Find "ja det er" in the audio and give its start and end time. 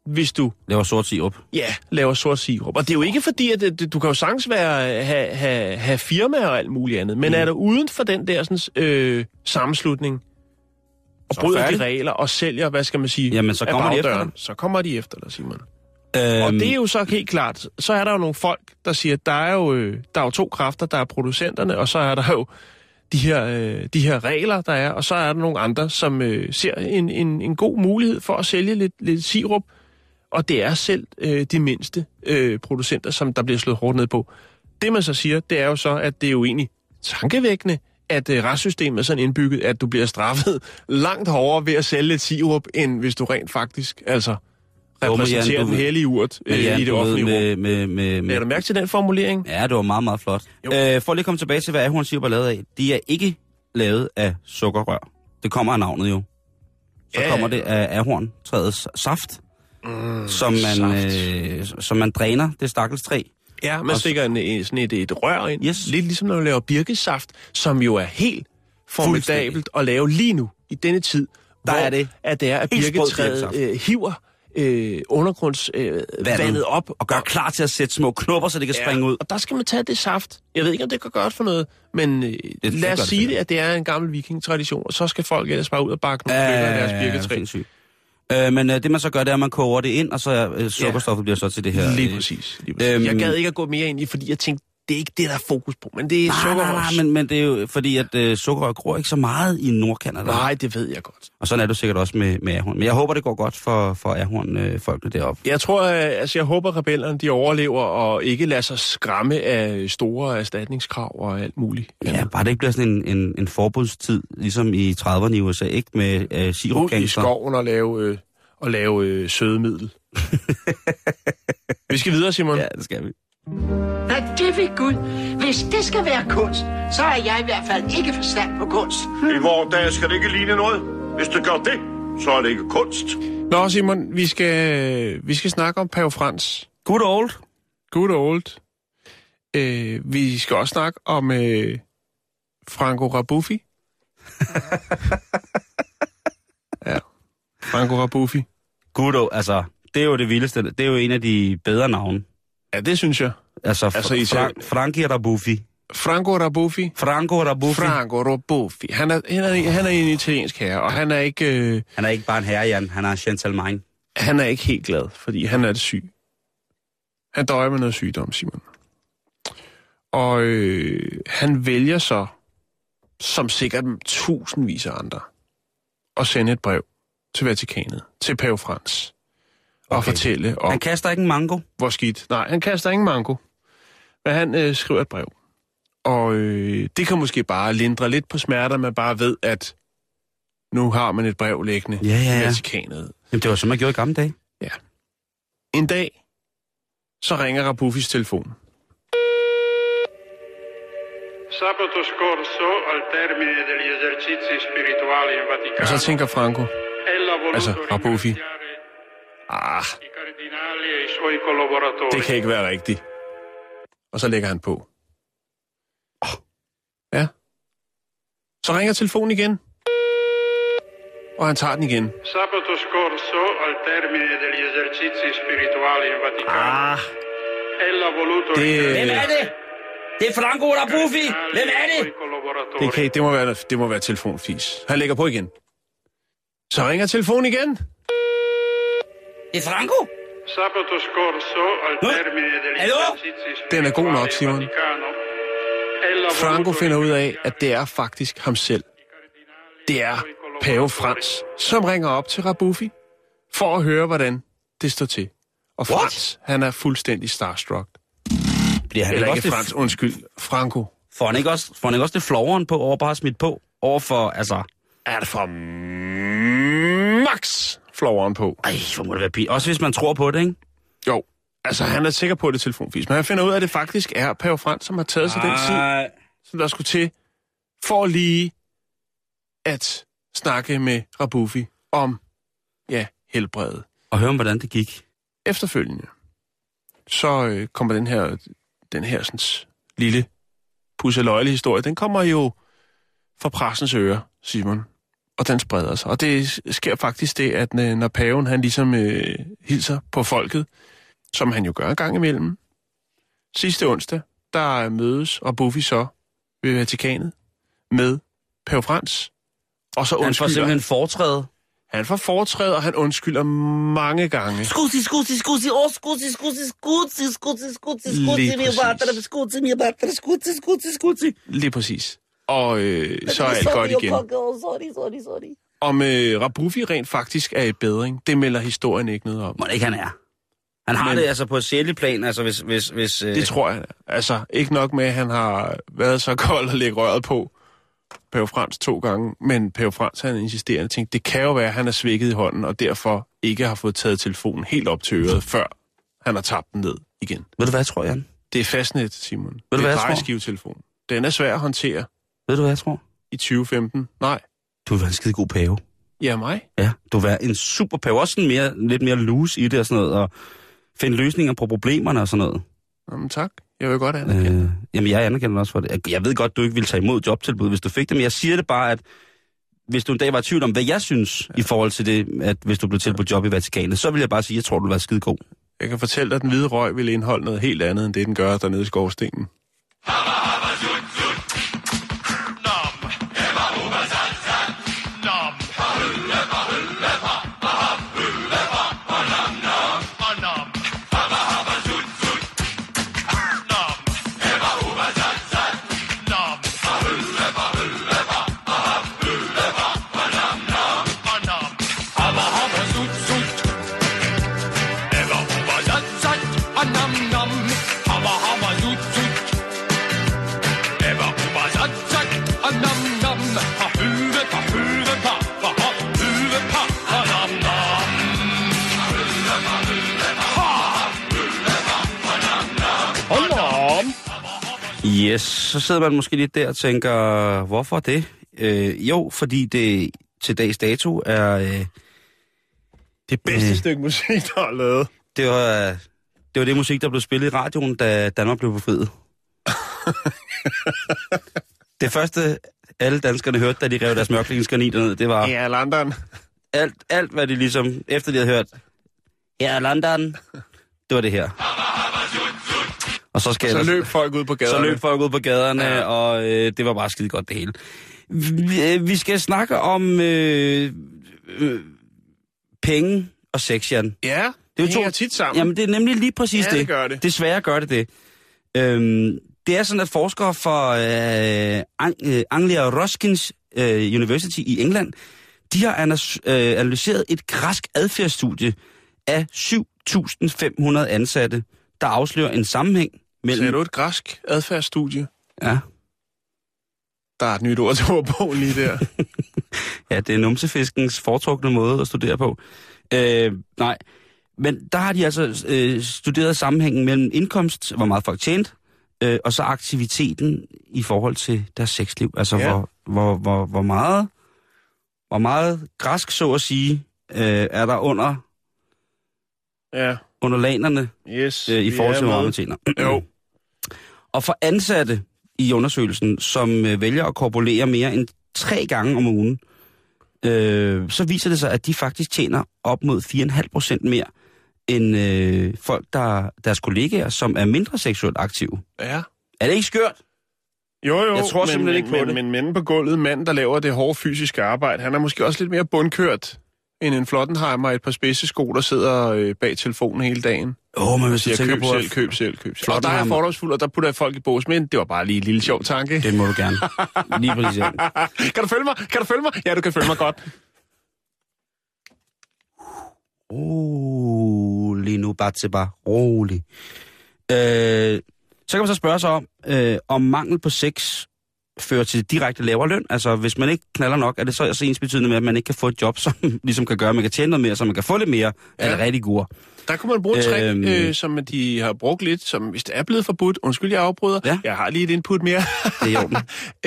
464.24-465.00, 490.10-490.38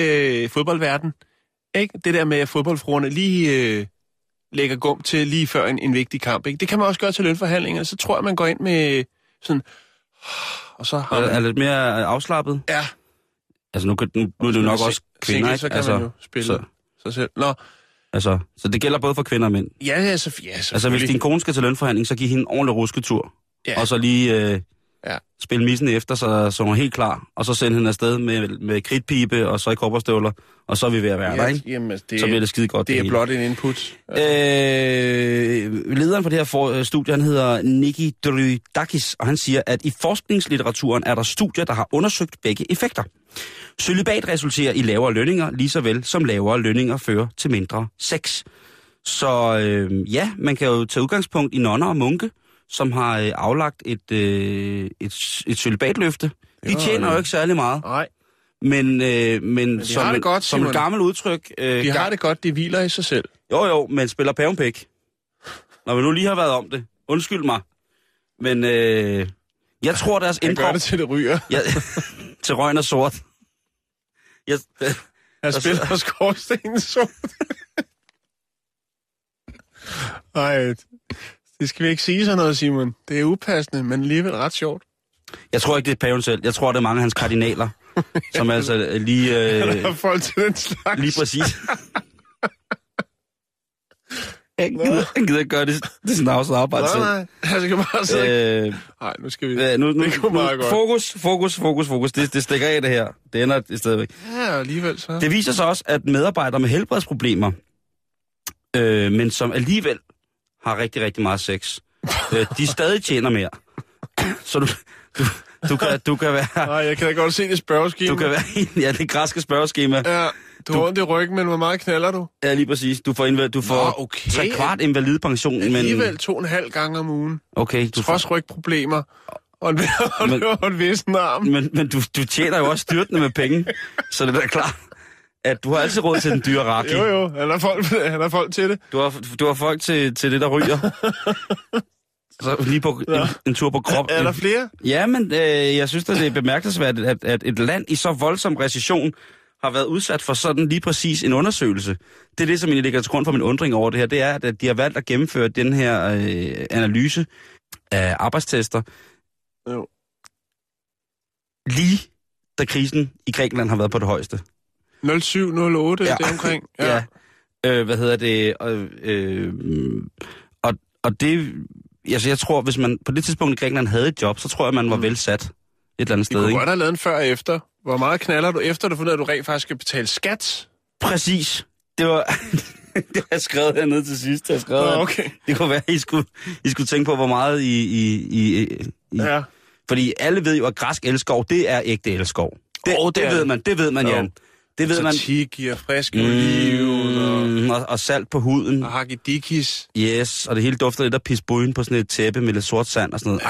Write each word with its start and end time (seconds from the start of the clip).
øh, 0.00 0.48
fodboldverden. 0.50 1.12
Ikke? 1.74 1.98
Det 2.04 2.14
der 2.14 2.24
med, 2.24 2.38
at 2.38 2.48
fodboldfruerne 2.48 3.08
lige 3.10 3.50
øh, 3.78 3.86
lægger 4.52 4.76
gum 4.76 5.00
til 5.02 5.26
lige 5.26 5.46
før 5.46 5.66
en, 5.66 5.78
en 5.78 5.94
vigtig 5.94 6.20
kamp. 6.20 6.46
Ikke? 6.46 6.56
Det 6.56 6.68
kan 6.68 6.78
man 6.78 6.88
også 6.88 7.00
gøre 7.00 7.12
til 7.12 7.24
lønforhandlinger. 7.24 7.82
Så 7.82 7.96
tror 7.96 8.16
jeg, 8.16 8.24
man 8.24 8.36
går 8.36 8.46
ind 8.46 8.60
med 8.60 9.04
sådan... 9.42 9.62
Og 10.78 10.86
så 10.86 10.98
har 10.98 11.16
Er, 11.16 11.22
er 11.22 11.32
man... 11.32 11.42
lidt 11.42 11.58
mere 11.58 12.04
afslappet. 12.04 12.60
Ja, 12.68 12.86
Altså, 13.74 13.86
nu, 13.86 13.94
kan, 13.94 14.10
nu, 14.16 14.20
nu 14.42 14.48
er 14.48 14.52
det 14.52 14.58
jo 14.58 14.64
nok 14.64 14.80
også 14.86 15.00
kvinder, 15.20 15.48
ikke? 15.48 15.58
så 15.58 15.68
kan 15.68 15.76
altså, 15.76 15.92
man 15.92 16.02
jo 16.02 16.10
spille 16.20 16.46
så, 16.46 16.58
sig 17.02 17.14
selv. 17.14 17.30
Nå, 17.36 17.54
altså, 18.12 18.38
så 18.56 18.68
det 18.68 18.80
gælder 18.80 18.98
både 18.98 19.14
for 19.14 19.22
kvinder 19.22 19.46
og 19.46 19.52
mænd. 19.52 19.68
ja, 19.86 20.02
ja, 20.02 20.16
så, 20.16 20.40
ja 20.44 20.50
Altså, 20.50 20.90
hvis 20.90 21.02
din 21.02 21.18
kone 21.18 21.40
skal 21.40 21.54
til 21.54 21.62
lønforhandling, 21.62 22.06
så 22.06 22.14
giv 22.16 22.28
hende 22.28 22.40
en 22.40 22.48
ordentlig 22.48 22.74
rusketur. 22.76 23.32
Ja. 23.66 23.80
Og 23.80 23.88
så 23.88 23.98
lige 23.98 24.50
øh, 24.52 24.60
Ja. 25.06 25.18
spille 25.42 25.64
missen 25.64 25.88
efter, 25.88 26.14
så, 26.14 26.50
så 26.50 26.62
hun 26.62 26.72
er 26.72 26.76
helt 26.76 26.94
klar. 26.94 27.26
Og 27.36 27.44
så 27.44 27.54
sende 27.54 27.76
hende 27.76 27.88
afsted 27.88 28.18
med, 28.18 28.48
med 28.48 28.80
kridtpibe, 28.82 29.48
og 29.48 29.60
så 29.60 29.70
i 29.70 29.74
kopperstøvler. 29.74 30.30
Og 30.68 30.76
så 30.76 30.86
er 30.86 30.90
vi 30.90 31.02
ved 31.02 31.10
at 31.10 31.18
være 31.18 31.36
der, 31.36 31.42
ja, 31.42 31.48
ikke? 31.48 31.70
jamen, 31.70 31.90
det, 32.10 32.20
Så 32.20 32.26
bliver 32.26 32.40
det 32.40 32.48
skide 32.48 32.68
godt. 32.68 32.86
det 32.88 32.94
er 32.94 32.98
hele. 32.98 33.08
blot 33.10 33.30
en 33.30 33.40
input. 33.40 33.96
Øh, 34.10 34.16
lederen 35.96 36.22
for 36.22 36.30
det 36.30 36.38
her 36.38 36.44
for, 36.44 36.82
studie, 36.82 37.14
han 37.14 37.20
hedder 37.20 37.62
Niki 37.62 38.14
Drydakis, 38.24 39.14
og 39.18 39.26
han 39.26 39.36
siger, 39.36 39.62
at 39.66 39.84
i 39.84 39.92
forskningslitteraturen 40.00 41.02
er 41.06 41.14
der 41.14 41.22
studier, 41.22 41.64
der 41.64 41.72
har 41.74 41.88
undersøgt 41.92 42.36
begge 42.42 42.72
effekter. 42.72 43.02
Cølibat 43.82 44.28
resulterer 44.28 44.72
i 44.72 44.82
lavere 44.82 45.12
lønninger, 45.12 45.50
lige 45.50 45.68
så 45.68 45.80
vel 45.80 46.04
som 46.04 46.24
lavere 46.24 46.60
lønninger 46.60 46.96
fører 46.96 47.26
til 47.36 47.50
mindre 47.50 47.86
sex. 47.98 48.42
Så 49.04 49.58
øh, 49.58 50.14
ja, 50.14 50.30
man 50.38 50.56
kan 50.56 50.68
jo 50.68 50.84
tage 50.84 51.02
udgangspunkt 51.02 51.54
i 51.54 51.58
nonner 51.58 51.86
og 51.86 51.96
munke, 51.96 52.30
som 52.68 52.92
har 52.92 53.18
øh, 53.20 53.32
aflagt 53.34 53.82
et, 53.86 54.10
øh, 54.12 54.90
et, 55.00 55.14
et 55.46 55.58
cølibatløfte. 55.58 56.30
De 56.66 56.74
tjener 56.74 57.06
ja. 57.06 57.12
jo 57.12 57.18
ikke 57.18 57.30
særlig 57.30 57.56
meget, 57.56 57.82
Nej, 57.84 58.08
men, 58.62 59.00
øh, 59.02 59.42
men, 59.42 59.78
de 59.78 59.86
som, 59.86 60.02
har 60.02 60.10
det 60.10 60.16
en- 60.16 60.22
godt, 60.22 60.44
som 60.44 60.66
et 60.66 60.72
gammelt 60.72 61.02
udtryk... 61.02 61.52
Øh, 61.58 61.84
de 61.84 61.90
har 61.90 62.10
det 62.10 62.20
godt, 62.20 62.42
de 62.42 62.52
hviler 62.52 62.80
i 62.82 62.88
sig 62.88 63.04
selv. 63.04 63.24
jo, 63.52 63.64
jo, 63.66 63.86
men 63.90 64.08
spiller 64.08 64.32
pævnpæk. 64.32 64.86
Når 65.86 65.94
vi 65.96 66.02
nu 66.02 66.10
lige 66.12 66.26
har 66.26 66.34
været 66.34 66.50
om 66.50 66.70
det. 66.70 66.84
Undskyld 67.08 67.42
mig. 67.44 67.60
Men 68.40 68.64
øh, 68.64 69.28
jeg 69.82 69.94
tror, 69.94 70.18
deres 70.18 70.38
Han 70.42 70.54
gør 70.54 70.62
indre... 70.62 70.72
det 70.72 70.82
til 70.82 70.98
det 70.98 71.08
ryger. 71.08 71.38
Jeg, 71.50 71.62
til 72.44 72.54
røgen 72.54 72.76
er 72.76 72.82
sort. 72.82 73.14
Jeg, 74.46 74.58
øh, 74.82 74.88
Han 75.44 75.52
spiller 75.52 75.86
på 75.86 75.96
skorstenen 75.96 76.80
så. 76.80 77.08
Nej, 80.34 80.74
det 81.60 81.68
skal 81.68 81.84
vi 81.84 81.90
ikke 81.90 82.02
sige 82.02 82.24
sådan 82.24 82.36
noget, 82.38 82.58
Simon. 82.58 82.94
Det 83.08 83.20
er 83.20 83.24
upassende, 83.24 83.82
men 83.82 84.00
alligevel 84.02 84.32
ret 84.32 84.52
sjovt. 84.52 84.82
jeg 85.52 85.62
tror 85.62 85.76
ikke, 85.76 85.86
det 85.86 85.92
er 85.92 86.06
paven 86.06 86.22
selv. 86.22 86.40
Jeg 86.44 86.54
tror, 86.54 86.72
det 86.72 86.76
er 86.76 86.82
mange 86.82 86.98
af 86.98 87.02
hans 87.02 87.14
kardinaler, 87.14 87.68
som 88.36 88.50
altså 88.50 88.98
lige... 88.98 89.54
Øh, 89.88 89.94
folk 89.94 90.22
til 90.22 90.34
den 90.36 90.54
slags. 90.54 91.00
lige 91.00 91.12
præcis. 91.18 91.44
Jeg 94.58 94.70
gider, 94.70 95.04
jeg 95.16 95.26
gider 95.26 95.38
ikke 95.38 95.48
gøre 95.48 95.64
det, 95.66 95.84
det 96.02 96.16
snavset 96.16 96.54
arbejde 96.54 96.84
Nej, 96.84 96.92
selv. 96.92 97.04
nej. 97.04 97.26
Jeg 97.52 97.62
skal 97.62 97.76
bare 97.76 98.06
sidde. 98.06 98.66
Øh, 98.66 98.74
Nej, 99.00 99.14
nu 99.18 99.30
skal 99.30 99.48
vi... 99.48 99.54
øh, 99.64 99.78
nu, 99.78 99.92
nu, 99.92 100.04
Det 100.04 100.14
kunne 100.14 100.32
nu, 100.32 100.38
meget 100.42 100.58
godt. 100.58 100.70
fokus, 100.70 101.12
fokus, 101.16 101.56
fokus, 101.56 101.86
fokus. 101.88 102.12
Det, 102.12 102.32
det 102.34 102.42
stikker 102.42 102.68
af 102.68 102.82
det 102.82 102.90
her. 102.90 103.06
Det 103.32 103.42
ender 103.42 103.60
et 103.70 103.78
sted 103.78 104.06
Ja, 104.36 104.58
alligevel 104.58 105.00
så. 105.00 105.18
Det 105.20 105.30
viser 105.30 105.52
sig 105.52 105.66
også, 105.66 105.84
at 105.86 106.04
medarbejdere 106.04 106.60
med 106.60 106.68
helbredsproblemer, 106.68 107.52
øh, 108.76 109.12
men 109.12 109.30
som 109.30 109.52
alligevel 109.52 109.98
har 110.64 110.78
rigtig, 110.78 111.02
rigtig 111.02 111.22
meget 111.22 111.40
sex, 111.40 111.78
øh, 112.32 112.46
de 112.58 112.66
stadig 112.66 113.02
tjener 113.04 113.30
mere. 113.30 113.50
Så 114.44 114.58
du, 114.58 114.66
du, 115.18 115.24
du, 115.68 115.76
kan, 115.76 116.00
du 116.06 116.16
kan 116.16 116.32
være... 116.32 116.46
Nej, 116.56 116.74
jeg 116.74 116.96
kan 116.96 117.06
da 117.06 117.12
godt 117.12 117.34
se 117.34 117.48
det 117.48 117.58
spørgeskema. 117.58 118.10
Du 118.10 118.16
kan 118.16 118.30
være 118.30 118.42
i 118.56 118.68
ja, 118.80 118.92
det 118.92 119.08
græske 119.10 119.40
spørgeskema. 119.40 120.02
Ja, 120.06 120.28
du 120.68 120.72
har 120.72 120.80
ondt 120.82 120.98
i 120.98 121.02
ryggen, 121.02 121.36
men 121.36 121.46
hvor 121.46 121.56
meget 121.56 121.80
knaller 121.80 122.10
du? 122.10 122.26
Ja, 122.44 122.54
lige 122.54 122.66
præcis. 122.66 123.00
Du 123.00 123.12
får, 123.12 123.26
inva- 123.26 123.48
du 123.48 123.60
får 123.60 123.74
Nå, 123.84 123.94
okay. 124.04 124.30
tre 124.30 124.48
kvart 124.48 124.80
invalidepension, 124.80 125.58
men... 125.58 125.76
Alligevel 125.76 126.16
to 126.18 126.32
og 126.34 126.40
en 126.42 126.48
halv 126.48 126.70
gang 126.70 126.98
om 126.98 127.10
ugen. 127.10 127.40
Okay, 127.56 127.88
du 127.96 128.02
får, 128.02 128.12
Trods 128.12 128.30
rygproblemer. 128.30 129.02
Og 129.60 129.70
en, 129.70 129.78
og, 130.20 130.28
Men- 130.28 130.42
og 130.62 130.66
en 130.66 130.78
vissen 130.78 131.16
arm. 131.16 131.46
men, 131.46 131.70
men 131.72 131.88
du, 131.88 132.00
du 132.16 132.24
tjener 132.26 132.58
jo 132.58 132.70
også 132.70 132.82
styrtende 132.82 133.20
med 133.20 133.30
penge, 133.30 133.64
så 134.10 134.26
det 134.26 134.36
er 134.36 134.40
da 134.40 134.46
klart, 134.46 134.76
at 135.44 135.64
du 135.64 135.72
har 135.72 135.78
altid 135.80 136.04
råd 136.04 136.20
til 136.20 136.30
den 136.30 136.42
dyre 136.46 136.62
raki. 136.62 136.92
Jo, 136.92 137.04
jo, 137.04 137.28
han 137.28 137.50
har 137.50 137.58
folk, 137.58 137.84
han 137.86 138.20
har 138.20 138.28
folk 138.28 138.52
til 138.54 138.70
det. 138.70 138.78
Du 138.92 138.98
har, 138.98 139.14
du 139.40 139.46
har 139.46 139.54
folk 139.54 139.80
til, 139.80 140.14
til 140.14 140.32
det, 140.32 140.40
der 140.40 140.46
ryger. 140.48 140.78
Så 142.42 142.56
lige 142.66 142.80
på 142.80 143.02
en, 143.08 143.18
en 143.46 143.54
tur 143.54 143.70
på 143.70 143.80
krop. 143.80 144.06
Er, 144.10 144.14
er 144.14 144.22
der 144.22 144.32
flere? 144.32 144.68
Ja, 144.84 145.06
men 145.06 145.32
øh, 145.32 145.38
jeg 145.76 145.88
synes, 145.88 146.08
at 146.08 146.16
det 146.16 146.26
er 146.26 146.30
bemærkelsesværdigt, 146.30 147.06
at, 147.06 147.24
at 147.24 147.42
et 147.44 147.58
land 147.58 147.84
i 147.88 147.94
så 147.94 148.12
voldsom 148.12 148.54
recession 148.56 149.12
har 149.64 149.70
været 149.70 149.84
udsat 149.84 150.22
for 150.22 150.34
sådan 150.34 150.68
lige 150.68 150.80
præcis 150.80 151.22
en 151.24 151.32
undersøgelse. 151.32 151.96
Det 152.38 152.44
er 152.44 152.46
det, 152.46 152.60
som 152.60 152.68
egentlig 152.68 152.82
ligger 152.82 153.00
til 153.00 153.10
grund 153.10 153.24
for 153.24 153.32
min 153.32 153.42
undring 153.42 153.74
over 153.74 153.90
det 153.90 154.00
her. 154.00 154.06
Det 154.06 154.20
er, 154.22 154.38
at 154.42 154.60
de 154.60 154.66
har 154.66 154.74
valgt 154.74 154.96
at 154.96 155.04
gennemføre 155.04 155.48
den 155.48 155.72
her 155.72 156.04
øh, 156.08 156.66
analyse 156.70 157.26
af 157.90 158.16
arbejdstester 158.20 158.82
Jo. 159.70 159.86
lige 161.66 161.98
da 162.58 162.64
krisen 162.64 163.12
i 163.26 163.32
Grækenland 163.32 163.68
har 163.68 163.76
været 163.76 163.90
på 163.90 163.98
det 163.98 164.06
højeste. 164.06 164.40
0708, 165.20 166.04
ja. 166.04 166.10
Ja. 166.10 166.16
det 166.16 166.32
omkring. 166.32 166.64
Ja. 166.78 167.04
Øh, 167.66 167.84
hvad 167.84 167.96
hedder 167.96 168.16
det? 168.16 168.56
Og, 168.56 168.72
øh, 169.02 169.52
og, 170.62 170.72
og 171.02 171.20
det... 171.20 171.54
Altså, 172.08 172.28
jeg 172.28 172.38
tror, 172.38 172.62
hvis 172.62 172.78
man 172.78 172.98
på 173.04 173.12
det 173.12 173.24
tidspunkt 173.24 173.52
i 173.52 173.56
Grækenland 173.64 173.88
havde 173.88 174.08
et 174.08 174.22
job, 174.22 174.38
så 174.38 174.48
tror 174.48 174.66
jeg, 174.66 174.74
man 174.74 174.90
var 174.90 174.96
mm. 174.96 175.02
vel 175.02 175.16
sat 175.16 175.42
et 175.44 175.50
eller 175.98 176.12
andet 176.12 176.18
Vi 176.18 176.24
sted. 176.24 176.36
kunne 176.40 176.48
Ikke? 176.48 176.58
godt 176.58 176.68
have 176.68 176.78
lavet 176.78 176.90
en 176.90 176.96
før 176.96 177.16
og 177.16 177.26
efter. 177.26 177.60
Hvor 177.84 177.96
meget 177.96 178.20
knaller 178.20 178.50
du 178.52 178.58
efter, 178.58 178.88
du 178.88 178.96
fundet, 178.96 179.12
at 179.12 179.18
du 179.18 179.24
rent 179.24 179.46
faktisk 179.46 179.62
skal 179.66 179.78
betale 179.78 180.06
skat? 180.06 180.68
Præcis. 181.00 181.66
Det 181.98 182.06
var... 182.06 182.24
det 182.94 183.16
har 183.16 183.26
jeg 183.30 183.40
skrevet 183.40 183.74
hernede 183.74 184.04
til 184.04 184.18
sidst. 184.18 184.50
Jeg 184.50 184.60
skrevet, 184.60 184.96
okay. 184.96 185.30
Det 185.46 185.56
kunne 185.56 185.70
være, 185.70 185.82
at 185.86 185.94
I 185.94 185.98
skulle, 185.98 186.24
I 186.64 186.68
skulle 186.70 186.86
tænke 186.86 187.04
på, 187.04 187.16
hvor 187.16 187.26
meget 187.26 187.60
I... 187.60 187.84
I, 187.84 188.14
I, 188.30 188.62
I 188.62 188.68
Ja. 189.16 189.42
Fordi 189.88 190.12
alle 190.20 190.44
ved 190.44 190.56
jo, 190.56 190.66
at 190.66 190.74
græsk 190.74 191.04
elskov, 191.06 191.44
det 191.50 191.70
er 191.70 191.80
ægte 191.84 192.10
elskov. 192.12 192.56
Det, 192.86 192.94
oh, 192.98 193.06
det 193.08 193.14
det, 193.16 193.24
er 193.24 193.30
ved 193.34 193.44
man, 193.44 193.60
det 193.60 193.78
ved 193.78 193.90
man, 193.90 194.06
Jo. 194.06 194.12
Jan. 194.14 194.30
Det 194.78 194.88
ved 194.88 195.02
man. 195.02 195.12
Tzatziki 195.12 195.68
og 195.68 195.78
frisk 195.78 196.14
oliven 196.14 197.18
og 197.18 197.34
Mm, 197.48 197.70
og, 197.70 197.84
og 197.88 198.00
salt 198.00 198.30
på 198.30 198.40
huden. 198.40 198.82
og 198.82 198.90
hakidikis. 198.92 199.88
Yes, 199.98 200.46
og 200.46 200.54
det 200.56 200.62
hele 200.64 200.76
dufter 200.76 201.04
lidt 201.04 201.14
af 201.14 201.22
pisbuen 201.22 201.74
på 201.74 201.84
sådan 201.84 201.98
et 201.98 202.08
tæppe 202.08 202.40
med 202.40 202.52
lidt 202.52 202.64
sort 202.64 202.86
sand 202.86 203.12
og 203.12 203.20
sådan 203.20 203.32
noget. 203.32 203.42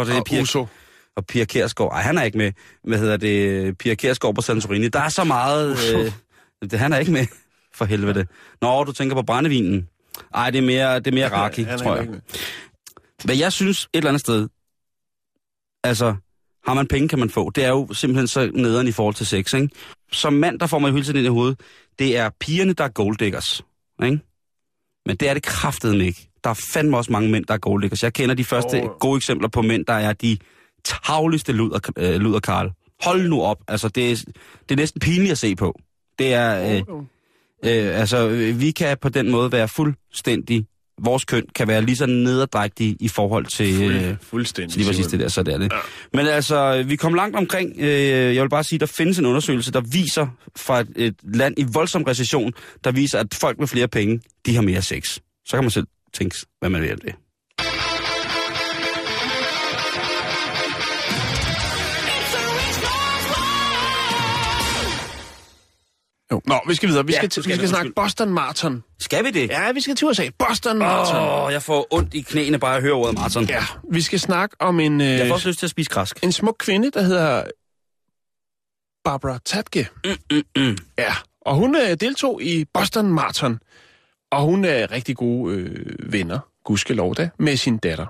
Åh, 0.00 0.06
det 0.06 0.14
er 0.14 0.18
Og 0.18 0.24
Pia, 0.24 0.40
uso. 0.40 0.66
Og 1.16 1.26
Pia 1.26 1.44
Kærsgaard. 1.44 1.92
Ej, 1.92 2.02
han 2.02 2.18
er 2.18 2.22
ikke 2.22 2.38
med. 2.38 2.52
Hvad 2.84 2.98
hedder 2.98 3.16
det? 3.16 3.78
Pia 3.78 3.94
Kærsgaard 3.94 4.34
på 4.34 4.42
Santorini. 4.42 4.88
Der 4.88 5.00
er 5.00 5.08
så 5.08 5.24
meget... 5.24 5.76
Øh, 5.94 6.12
det, 6.70 6.78
han 6.78 6.92
er 6.92 6.98
ikke 6.98 7.12
med. 7.12 7.26
For 7.74 7.84
helvede. 7.84 8.26
Nå, 8.60 8.84
du 8.84 8.92
tænker 8.92 9.16
på 9.16 9.22
brændevinen. 9.22 9.88
Ej, 10.34 10.50
det 10.50 10.58
er 10.58 10.62
mere, 10.62 10.98
det 10.98 11.06
er 11.06 11.14
mere 11.14 11.32
raki, 11.32 11.64
tror 11.64 11.96
jeg. 11.96 12.08
Hvad 13.24 13.36
jeg 13.36 13.52
synes 13.52 13.84
et 13.84 13.88
eller 13.94 14.10
andet 14.10 14.20
sted, 14.20 14.48
altså, 15.84 16.14
har 16.66 16.74
man 16.74 16.86
penge, 16.86 17.08
kan 17.08 17.18
man 17.18 17.30
få. 17.30 17.50
Det 17.50 17.64
er 17.64 17.68
jo 17.68 17.92
simpelthen 17.92 18.26
så 18.26 18.50
nederen 18.54 18.88
i 18.88 18.92
forhold 18.92 19.14
til 19.14 19.26
sex, 19.26 19.54
ikke? 19.54 19.68
Som 20.12 20.32
mand, 20.32 20.60
der 20.60 20.66
får 20.66 20.78
man 20.78 20.88
jo 20.88 20.94
hele 20.94 21.04
tiden 21.04 21.18
ind 21.18 21.26
i 21.26 21.28
hovedet, 21.28 21.60
det 21.98 22.16
er 22.16 22.30
pigerne, 22.40 22.72
der 22.72 22.84
er 22.84 22.88
golddiggers, 22.88 23.64
ikke? 24.04 24.20
Men 25.06 25.16
det 25.16 25.28
er 25.28 25.34
det 25.34 25.42
kraftedeme 25.42 26.06
ikke. 26.06 26.28
Der 26.44 26.50
er 26.50 26.60
fandme 26.74 26.96
også 26.96 27.12
mange 27.12 27.30
mænd, 27.30 27.44
der 27.44 27.54
er 27.54 27.58
golddiggers. 27.58 28.02
Jeg 28.02 28.12
kender 28.12 28.34
de 28.34 28.44
første 28.44 28.82
oh. 28.82 28.88
gode 28.88 29.16
eksempler 29.16 29.48
på 29.48 29.62
mænd, 29.62 29.86
der 29.86 29.92
er 29.92 30.12
de 30.12 30.38
tavligste 30.84 31.52
luder, 31.52 31.78
øh, 31.98 32.20
luder 32.20 32.40
Karl. 32.40 32.70
Hold 33.02 33.28
nu 33.28 33.42
op. 33.42 33.58
Altså, 33.68 33.88
det 33.88 34.10
er, 34.10 34.16
det 34.68 34.70
er 34.70 34.76
næsten 34.76 35.00
pinligt 35.00 35.32
at 35.32 35.38
se 35.38 35.56
på. 35.56 35.80
Det 36.18 36.34
er, 36.34 36.74
øh, 36.74 36.82
øh, 37.64 38.00
altså, 38.00 38.28
øh, 38.28 38.60
vi 38.60 38.70
kan 38.70 38.98
på 39.02 39.08
den 39.08 39.30
måde 39.30 39.52
være 39.52 39.68
fuldstændig, 39.68 40.66
vores 41.00 41.24
køn 41.24 41.46
kan 41.54 41.68
være 41.68 41.82
lige 41.82 41.96
så 41.96 42.06
nederdrægtige 42.06 42.96
i 43.00 43.08
forhold 43.08 43.46
til... 43.46 43.82
Øh, 43.82 44.02
Fuld, 44.02 44.16
fuldstændig. 44.22 44.76
lige 44.76 44.86
præcis 44.86 45.06
det 45.06 45.20
der, 45.20 45.28
så 45.28 45.42
det 45.42 45.54
er 45.54 45.58
det. 45.58 45.72
Ja. 45.72 45.78
Men 46.12 46.26
altså, 46.26 46.82
vi 46.82 46.96
kom 46.96 47.14
langt 47.14 47.36
omkring. 47.36 47.72
Øh, 47.78 48.34
jeg 48.34 48.42
vil 48.42 48.48
bare 48.48 48.64
sige, 48.64 48.78
der 48.78 48.86
findes 48.86 49.18
en 49.18 49.26
undersøgelse, 49.26 49.72
der 49.72 49.80
viser 49.80 50.26
fra 50.56 50.80
et, 50.80 50.88
et 50.96 51.14
land 51.22 51.54
i 51.56 51.66
voldsom 51.72 52.02
recession, 52.02 52.52
der 52.84 52.92
viser, 52.92 53.18
at 53.18 53.34
folk 53.34 53.58
med 53.58 53.66
flere 53.66 53.88
penge, 53.88 54.20
de 54.46 54.54
har 54.54 54.62
mere 54.62 54.82
sex. 54.82 55.18
Så 55.44 55.56
kan 55.56 55.64
man 55.64 55.70
selv 55.70 55.86
tænke, 56.14 56.36
hvad 56.60 56.70
man 56.70 56.82
vil 56.82 56.88
af 56.88 56.96
det. 56.96 57.14
Jo. 66.32 66.40
Nå, 66.46 66.60
vi 66.68 66.74
skal 66.74 66.88
videre. 66.88 67.06
Vi 67.06 67.12
Ja, 67.12 67.18
skal, 67.18 67.28
til, 67.30 67.42
skal 67.42 67.52
vi 67.52 67.56
skal 67.56 67.68
snakke. 67.68 67.92
Boston 67.96 68.28
Marathon. 68.28 68.84
Skal 69.00 69.24
vi 69.24 69.30
det? 69.30 69.48
Ja, 69.50 69.72
vi 69.72 69.80
skal 69.80 69.96
til 69.96 70.06
USA. 70.08 70.28
Boston 70.38 70.78
Marathon. 70.78 71.16
Åh, 71.22 71.44
oh, 71.44 71.52
jeg 71.52 71.62
får 71.62 71.86
ondt 71.90 72.14
i 72.14 72.20
knæene 72.20 72.58
bare 72.58 72.76
at 72.76 72.82
høre 72.82 72.92
ordet 72.92 73.14
maraton. 73.14 73.44
Ja, 73.44 73.64
vi 73.92 74.00
skal 74.00 74.20
snakke 74.20 74.56
om 74.60 74.80
en, 74.80 75.00
øh, 75.00 75.06
Jeg 75.06 75.26
får 75.26 75.34
også 75.34 75.48
lyst 75.48 75.58
til 75.58 75.66
at 75.66 75.70
spise 75.70 75.90
græsk. 75.90 76.18
en 76.22 76.32
smuk 76.32 76.56
kvinde, 76.58 76.90
der 76.90 77.02
hedder 77.02 77.44
Barbara 79.04 79.38
Tatke. 79.44 79.88
Mm-mm. 80.04 80.76
Ja, 80.98 81.14
og 81.40 81.54
hun 81.54 81.76
øh, 81.76 81.94
deltog 82.00 82.42
i 82.42 82.64
Boston 82.74 83.06
Marathon. 83.12 83.58
Og 84.30 84.42
hun 84.42 84.64
er 84.64 84.90
rigtig 84.92 85.16
gode 85.16 85.54
øh, 85.56 86.12
venner, 86.12 86.38
gudskelov 86.64 87.14
da, 87.14 87.28
med 87.38 87.56
sin 87.56 87.78
datter. 87.78 88.06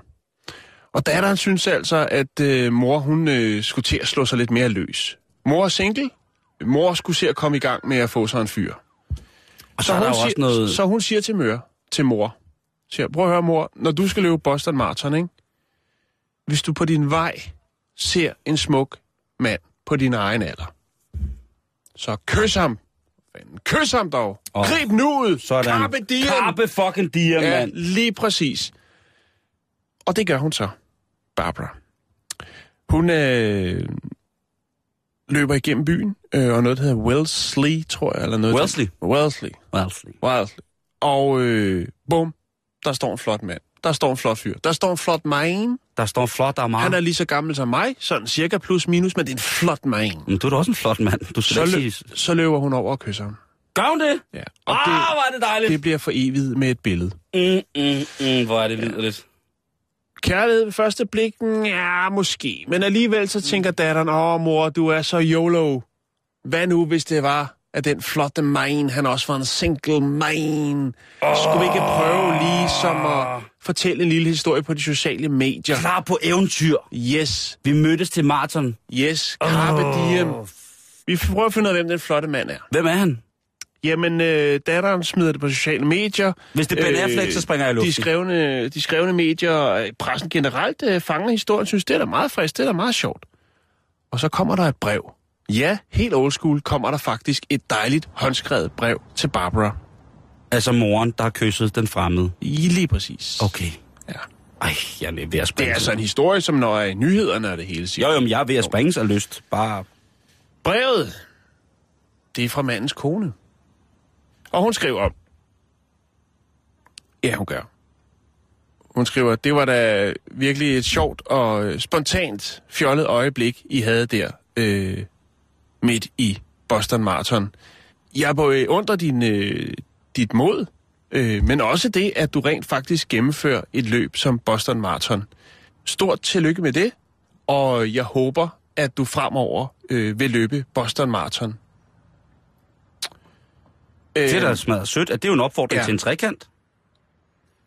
Og 0.93 1.05
datteren 1.05 1.37
synes 1.37 1.67
altså, 1.67 2.07
at 2.11 2.39
øh, 2.41 2.73
mor 2.73 2.99
hun 2.99 3.27
øh, 3.27 3.63
skulle 3.63 3.83
til 3.83 3.99
at 4.01 4.07
slå 4.07 4.25
sig 4.25 4.37
lidt 4.37 4.51
mere 4.51 4.67
løs. 4.69 5.17
Mor 5.45 5.65
er 5.65 5.69
single. 5.69 6.09
Mor 6.61 6.93
skulle 6.93 7.15
se 7.17 7.29
at 7.29 7.35
komme 7.35 7.57
i 7.57 7.59
gang 7.59 7.87
med 7.87 7.97
at 7.97 8.09
få 8.09 8.27
sig 8.27 8.41
en 8.41 8.47
fyr. 8.47 8.73
Og 9.77 9.83
så 9.83 9.93
jo 9.93 9.99
hun 9.99 10.07
også 10.07 10.21
siger, 10.21 10.33
noget... 10.37 10.69
så 10.69 10.85
hun 10.85 11.01
siger 11.01 11.21
til 11.21 11.35
mør, 11.35 11.59
til 11.91 12.05
mor, 12.05 12.37
siger, 12.91 13.07
prøv 13.13 13.23
at 13.25 13.29
høre 13.31 13.41
mor, 13.41 13.71
når 13.75 13.91
du 13.91 14.07
skal 14.07 14.23
løbe 14.23 14.37
Boston 14.37 14.77
Marathon, 14.77 15.15
ikke? 15.15 15.27
hvis 16.45 16.61
du 16.61 16.73
på 16.73 16.85
din 16.85 17.09
vej 17.09 17.35
ser 17.95 18.33
en 18.45 18.57
smuk 18.57 18.97
mand 19.39 19.59
på 19.85 19.95
din 19.95 20.13
egen 20.13 20.41
alder, 20.41 20.73
så 21.95 22.17
kys 22.25 22.53
ham. 22.55 22.79
Kys 23.63 23.91
ham 23.91 24.11
dog. 24.11 24.39
Oh. 24.53 24.65
Grib 24.65 24.91
nu 24.91 25.19
ud. 25.21 25.39
Sådan. 25.39 25.63
Carpe 25.63 25.97
diem. 26.09 26.27
Carpe 26.27 26.67
fucking 26.67 27.13
diem, 27.13 27.41
Ja, 27.41 27.59
mand. 27.59 27.71
lige 27.73 28.11
præcis. 28.13 28.71
Og 30.05 30.15
det 30.15 30.27
gør 30.27 30.37
hun 30.37 30.51
så, 30.51 30.67
Barbara. 31.35 31.77
Hun 32.89 33.09
øh, 33.09 33.89
løber 35.33 35.53
igennem 35.53 35.85
byen, 35.85 36.15
øh, 36.35 36.53
og 36.53 36.63
noget, 36.63 36.77
der 36.77 36.83
hedder 36.83 36.97
Wellesley, 36.97 37.83
tror 37.89 38.13
jeg, 38.17 38.23
eller 38.23 38.37
noget. 38.37 38.55
Wellesley? 38.55 38.87
Wellesley. 39.03 39.49
Wellesley. 39.73 40.11
Wellesley. 40.23 40.59
Og 41.01 41.41
øh, 41.41 41.87
bum, 42.09 42.33
der 42.85 42.93
står 42.93 43.11
en 43.11 43.17
flot 43.17 43.43
mand. 43.43 43.59
Der 43.83 43.91
står 43.91 44.11
en 44.11 44.17
flot 44.17 44.37
fyr. 44.37 44.53
Der 44.63 44.71
står 44.71 44.91
en 44.91 44.97
flot 44.97 45.25
man. 45.25 45.77
Der 45.97 46.05
står 46.05 46.25
flot 46.25 46.57
der 46.57 46.77
Han 46.77 46.93
er 46.93 46.99
lige 46.99 47.13
så 47.13 47.25
gammel 47.25 47.55
som 47.55 47.67
mig, 47.67 47.95
sådan 47.99 48.27
cirka 48.27 48.57
plus 48.57 48.87
minus, 48.87 49.17
men 49.17 49.25
det 49.25 49.31
er 49.31 49.35
en 49.35 49.39
flot 49.39 49.85
man. 49.85 50.11
Men 50.27 50.37
du 50.37 50.47
er 50.47 50.49
da 50.51 50.55
også 50.57 50.71
en 50.71 50.75
flot 50.75 50.99
mand. 50.99 51.33
Du 51.35 51.41
skal 51.41 51.55
Så, 51.55 51.77
lø- 51.77 51.89
sige... 51.89 51.91
så 52.15 52.33
løber 52.33 52.57
hun 52.59 52.73
over 52.73 52.91
og 52.91 52.99
kysser 52.99 53.23
ham. 53.23 53.35
Gør 53.73 53.89
hun 53.89 53.99
det? 53.99 54.19
Ja. 54.33 54.43
Og 54.65 54.73
oh, 54.73 54.77
det, 54.85 54.93
hvor 54.93 55.27
er 55.27 55.31
det 55.33 55.41
dejligt. 55.41 55.71
det 55.71 55.81
bliver 55.81 55.97
for 55.97 56.11
evigt 56.13 56.57
med 56.57 56.69
et 56.71 56.79
billede. 56.79 57.11
Mm, 57.33 57.41
mm, 57.75 57.83
mm, 58.19 58.45
hvor 58.45 58.61
er 58.61 58.67
det 58.67 58.79
liderligt. 58.79 59.25
Kærlighed 60.23 60.63
ved 60.63 60.71
første 60.71 61.05
blik? 61.05 61.33
Ja, 61.65 62.09
måske. 62.09 62.65
Men 62.67 62.83
alligevel 62.83 63.29
så 63.29 63.41
tænker 63.41 63.71
datteren, 63.71 64.09
åh 64.09 64.41
mor, 64.41 64.69
du 64.69 64.87
er 64.87 65.01
så 65.01 65.17
YOLO. 65.19 65.79
Hvad 66.45 66.67
nu, 66.67 66.85
hvis 66.85 67.05
det 67.05 67.23
var, 67.23 67.55
at 67.73 67.85
den 67.85 68.01
flotte 68.01 68.41
man, 68.41 68.89
han 68.89 69.05
også 69.05 69.27
var 69.27 69.35
en 69.35 69.45
single 69.45 69.99
man? 70.01 70.93
Oh. 71.21 71.35
Skulle 71.43 71.59
vi 71.59 71.65
ikke 71.65 71.79
prøve 71.79 72.33
lige 72.39 72.69
som 72.81 73.05
at 73.05 73.27
fortælle 73.61 74.03
en 74.03 74.09
lille 74.09 74.29
historie 74.29 74.63
på 74.63 74.73
de 74.73 74.81
sociale 74.81 75.29
medier? 75.29 75.75
Klar 75.75 75.99
på 76.01 76.17
eventyr. 76.23 76.75
Yes, 76.95 77.59
Vi 77.63 77.73
mødtes 77.73 78.09
til 78.09 78.25
maraton. 78.25 78.77
yes, 78.93 79.37
carpe 79.43 79.85
Åh. 79.85 80.09
diem. 80.09 80.27
Vi 81.07 81.17
prøver 81.33 81.45
at 81.45 81.53
finde 81.53 81.69
ud 81.69 81.75
af, 81.75 81.81
hvem 81.81 81.89
den 81.89 81.99
flotte 81.99 82.27
mand 82.27 82.49
er. 82.49 82.57
Hvem 82.71 82.85
er 82.85 82.91
han? 82.91 83.21
Jamen, 83.83 84.21
øh, 84.21 84.59
datteren 84.67 85.03
smider 85.03 85.31
det 85.31 85.41
på 85.41 85.49
sociale 85.49 85.85
medier. 85.85 86.33
Hvis 86.53 86.67
det 86.67 86.79
er 86.79 86.83
Ben 86.85 86.95
Affleck, 86.95 87.31
så 87.31 87.41
springer 87.41 87.65
jeg 87.65 87.73
i 87.73 87.75
luften. 87.75 87.87
De 87.87 87.93
skrevne, 87.93 88.69
de 88.69 88.81
skrevne 88.81 89.13
medier 89.13 89.51
og 89.51 89.85
pressen 89.99 90.29
generelt 90.29 90.83
øh, 90.87 91.01
fanger 91.01 91.29
historien, 91.31 91.65
synes, 91.65 91.85
det 91.85 91.93
er 91.93 91.97
da 91.97 92.05
meget 92.05 92.31
frisk, 92.31 92.57
det 92.57 92.63
er 92.63 92.67
da 92.67 92.73
meget 92.73 92.95
sjovt. 92.95 93.25
Og 94.11 94.19
så 94.19 94.29
kommer 94.29 94.55
der 94.55 94.63
et 94.63 94.75
brev. 94.75 95.11
Ja, 95.49 95.77
helt 95.91 96.13
old 96.13 96.31
school 96.31 96.61
kommer 96.61 96.91
der 96.91 96.97
faktisk 96.97 97.43
et 97.49 97.69
dejligt 97.69 98.09
håndskrevet 98.13 98.71
brev 98.71 99.01
til 99.15 99.27
Barbara. 99.27 99.77
Altså 100.51 100.71
moren, 100.71 101.13
der 101.17 101.23
har 101.23 101.29
kysset 101.29 101.75
den 101.75 101.87
fremmede. 101.87 102.31
I 102.41 102.55
lige 102.67 102.87
præcis. 102.87 103.41
Okay. 103.41 103.71
Ja. 104.09 104.13
Ej, 104.61 104.71
jeg 105.01 105.07
er 105.07 105.11
ved 105.13 105.23
at 105.23 105.31
Det 105.31 105.47
springe. 105.47 105.69
er 105.69 105.73
altså 105.73 105.91
en 105.91 105.99
historie, 105.99 106.41
som 106.41 106.55
når 106.55 106.77
er 106.79 106.85
i 106.85 106.93
nyhederne 106.93 107.51
og 107.51 107.57
det 107.57 107.65
hele 107.65 107.87
siger. 107.87 108.07
Jo, 108.07 108.13
jo, 108.13 108.19
men 108.19 108.29
jeg 108.29 108.39
er 108.39 108.43
ved 108.45 108.55
at 108.55 108.63
springe 108.65 108.93
sig 108.93 109.05
lyst. 109.05 109.43
Bare... 109.51 109.83
Brevet, 110.63 111.13
det 112.35 112.45
er 112.45 112.49
fra 112.49 112.61
mandens 112.61 112.93
kone. 112.93 113.33
Og 114.53 114.63
hun 114.63 114.73
skriver, 114.73 115.09
ja, 117.23 117.35
hun 117.35 117.45
gør. 117.45 117.69
Hun 118.95 119.05
skriver, 119.05 119.35
det 119.35 119.55
var 119.55 119.65
da 119.65 120.13
virkelig 120.31 120.77
et 120.77 120.85
sjovt 120.85 121.21
og 121.27 121.65
øh, 121.65 121.79
spontant 121.79 122.63
fjollet 122.69 123.05
øjeblik, 123.07 123.61
I 123.65 123.81
havde 123.81 124.05
der 124.05 124.31
øh, 124.57 125.05
midt 125.81 126.07
i 126.17 126.39
Boston 126.67 127.03
Marathon. 127.03 127.55
Jeg 128.15 128.35
beundrer 128.35 128.93
øh, 128.93 128.99
din, 128.99 129.23
øh, 129.23 129.73
dit 130.15 130.33
mod, 130.33 130.65
øh, 131.11 131.43
men 131.43 131.61
også 131.61 131.89
det, 131.89 132.13
at 132.15 132.33
du 132.33 132.39
rent 132.39 132.65
faktisk 132.65 133.07
gennemfører 133.07 133.61
et 133.73 133.85
løb 133.85 134.15
som 134.15 134.39
Boston 134.39 134.81
Marathon. 134.81 135.23
Stort 135.85 136.21
tillykke 136.21 136.61
med 136.61 136.73
det, 136.73 136.91
og 137.47 137.93
jeg 137.93 138.03
håber, 138.03 138.47
at 138.75 138.97
du 138.97 139.05
fremover 139.05 139.67
øh, 139.89 140.19
vil 140.19 140.31
løbe 140.31 140.65
Boston 140.73 141.11
Marathon. 141.11 141.59
Øh, 144.17 144.23
Det 144.23 144.33
er 144.35 144.39
da 144.47 144.55
smadret 144.55 144.87
sødt. 144.87 145.09
Er 145.09 145.17
det 145.17 145.27
jo 145.27 145.33
en 145.33 145.39
opfordring 145.39 145.79
Ja. 145.79 145.85
til 145.85 145.91
en 145.91 145.97
trekant? 145.97 146.49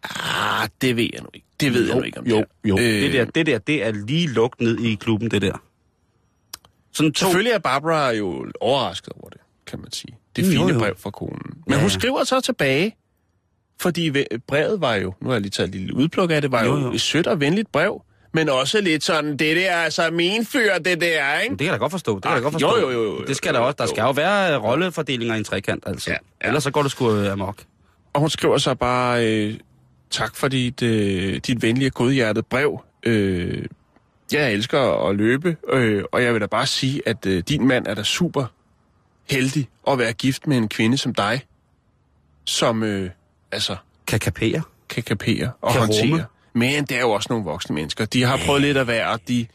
Ah, 0.02 0.68
det 0.80 0.96
ved 0.96 1.08
jeg 1.12 1.22
nu 1.22 1.28
ikke. 1.34 1.46
Det 1.60 1.74
ved 1.74 1.86
jeg 1.86 1.94
jo, 1.94 1.98
nu 1.98 2.04
ikke, 2.04 2.18
om 2.18 2.26
jo, 2.26 2.36
det 2.36 2.42
er. 2.64 2.68
jo. 2.68 2.78
Øh, 2.78 2.82
Det, 3.02 3.12
der, 3.12 3.24
det 3.24 3.46
der, 3.46 3.58
det 3.58 3.84
er 3.84 3.92
lige 3.92 4.26
lukket 4.28 4.60
ned 4.60 4.78
i 4.78 4.94
klubben, 4.94 5.30
det 5.30 5.42
der. 5.42 5.62
Sådan 6.92 7.12
to... 7.12 7.26
Selvfølgelig 7.26 7.52
er 7.52 7.58
Barbara 7.58 8.10
jo 8.10 8.46
overrasket 8.60 9.12
over 9.20 9.28
det, 9.30 9.40
kan 9.66 9.80
man 9.80 9.92
sige. 9.92 10.16
Det 10.36 10.42
Jo, 10.46 10.50
fine 10.50 10.72
jo. 10.72 10.78
brev 10.78 10.96
fra 10.98 11.10
konen. 11.10 11.42
Men 11.66 11.74
Ja, 11.74 11.80
hun 11.80 11.90
skriver 11.90 12.24
så 12.24 12.40
tilbage, 12.40 12.96
fordi 13.80 14.10
ve- 14.18 14.38
brevet 14.46 14.80
var 14.80 14.94
jo, 14.94 15.14
nu 15.20 15.28
har 15.28 15.34
jeg 15.34 15.40
lige 15.42 15.50
taget 15.50 15.68
et 15.68 15.74
lille 15.74 15.94
udpluk 15.94 16.30
af 16.30 16.42
det, 16.42 16.52
var 16.52 16.64
jo, 16.64 16.70
Jo, 16.74 16.78
jo 16.80 16.86
jo. 16.86 16.92
et 16.92 17.00
sødt 17.00 17.26
og 17.26 17.40
venligt 17.40 17.72
brev, 17.72 18.02
men 18.36 18.48
også 18.48 18.80
lidt 18.80 19.04
sådan, 19.04 19.30
det 19.36 19.56
der 19.56 19.70
er 19.70 19.76
altså 19.76 20.10
min 20.10 20.46
fyr, 20.46 20.78
det 20.78 21.00
der, 21.00 21.38
ikke? 21.40 21.50
Det 21.52 21.58
kan 21.58 21.66
jeg 21.66 21.72
da 21.72 21.78
godt 21.78 21.90
forstå. 21.92 22.14
Det 22.14 22.22
kan 22.22 22.30
jeg 22.30 22.36
Ah, 22.36 22.42
da 22.42 22.44
godt 22.44 22.52
forstå. 22.52 22.78
jo, 22.80 22.90
jo, 22.90 23.02
jo, 23.02 23.18
jo, 23.18 23.24
Det 23.24 23.36
skal 23.36 23.54
der 23.54 23.60
jo, 23.60 23.66
også. 23.66 23.76
Der 23.78 23.84
jo. 23.84 23.88
skal 23.88 24.02
jo 24.02 24.10
være 24.10 24.54
øh, 24.54 24.62
rollefordelinger 24.64 25.34
i 25.34 25.38
en 25.38 25.44
trekant, 25.44 25.84
altså. 25.86 26.10
Ja, 26.10 26.16
ja. 26.42 26.46
Ellers 26.48 26.62
så 26.62 26.70
går 26.70 26.82
det 26.82 26.90
sgu 26.90 27.12
øh, 27.12 27.32
amok. 27.32 27.62
Og 28.12 28.20
hun 28.20 28.30
skriver 28.30 28.58
så 28.58 28.74
bare, 28.74 29.26
øh, 29.26 29.54
tak 30.10 30.36
for 30.36 30.48
dit, 30.48 30.82
øh, 30.82 31.36
dit 31.46 31.62
venlige 31.62 31.88
og 31.88 31.94
godhjertede 31.94 32.46
brev. 32.50 32.80
Øh, 33.02 33.64
jeg 34.32 34.52
elsker 34.52 35.08
at 35.08 35.16
løbe, 35.16 35.56
øh, 35.72 36.04
og 36.12 36.22
jeg 36.22 36.32
vil 36.32 36.40
da 36.40 36.46
bare 36.46 36.66
sige, 36.66 37.02
at 37.06 37.26
øh, 37.26 37.42
din 37.48 37.68
mand 37.68 37.86
er 37.86 37.94
da 37.94 38.02
super 38.02 38.44
heldig 39.30 39.68
at 39.88 39.98
være 39.98 40.12
gift 40.12 40.46
med 40.46 40.56
en 40.56 40.68
kvinde 40.68 40.98
som 40.98 41.14
dig, 41.14 41.40
som 42.44 42.82
øh, 42.82 43.10
altså 43.52 43.76
Kan 44.06 44.18
kapere. 44.18 44.62
kan 44.88 45.02
kapere 45.02 45.50
og 45.60 45.72
Kan 45.72 45.80
håndtere. 45.80 46.02
rumme. 46.02 46.24
Men 46.56 46.84
det 46.84 46.96
er 46.96 47.00
jo 47.00 47.10
også 47.10 47.26
nogle 47.30 47.44
voksne 47.44 47.74
mennesker. 47.74 48.04
De 48.04 48.22
har 48.22 48.36
prøvet 48.46 48.62
lidt 48.62 48.76
at 48.76 48.86
være, 48.86 49.08
og 49.10 49.20
de... 49.28 49.46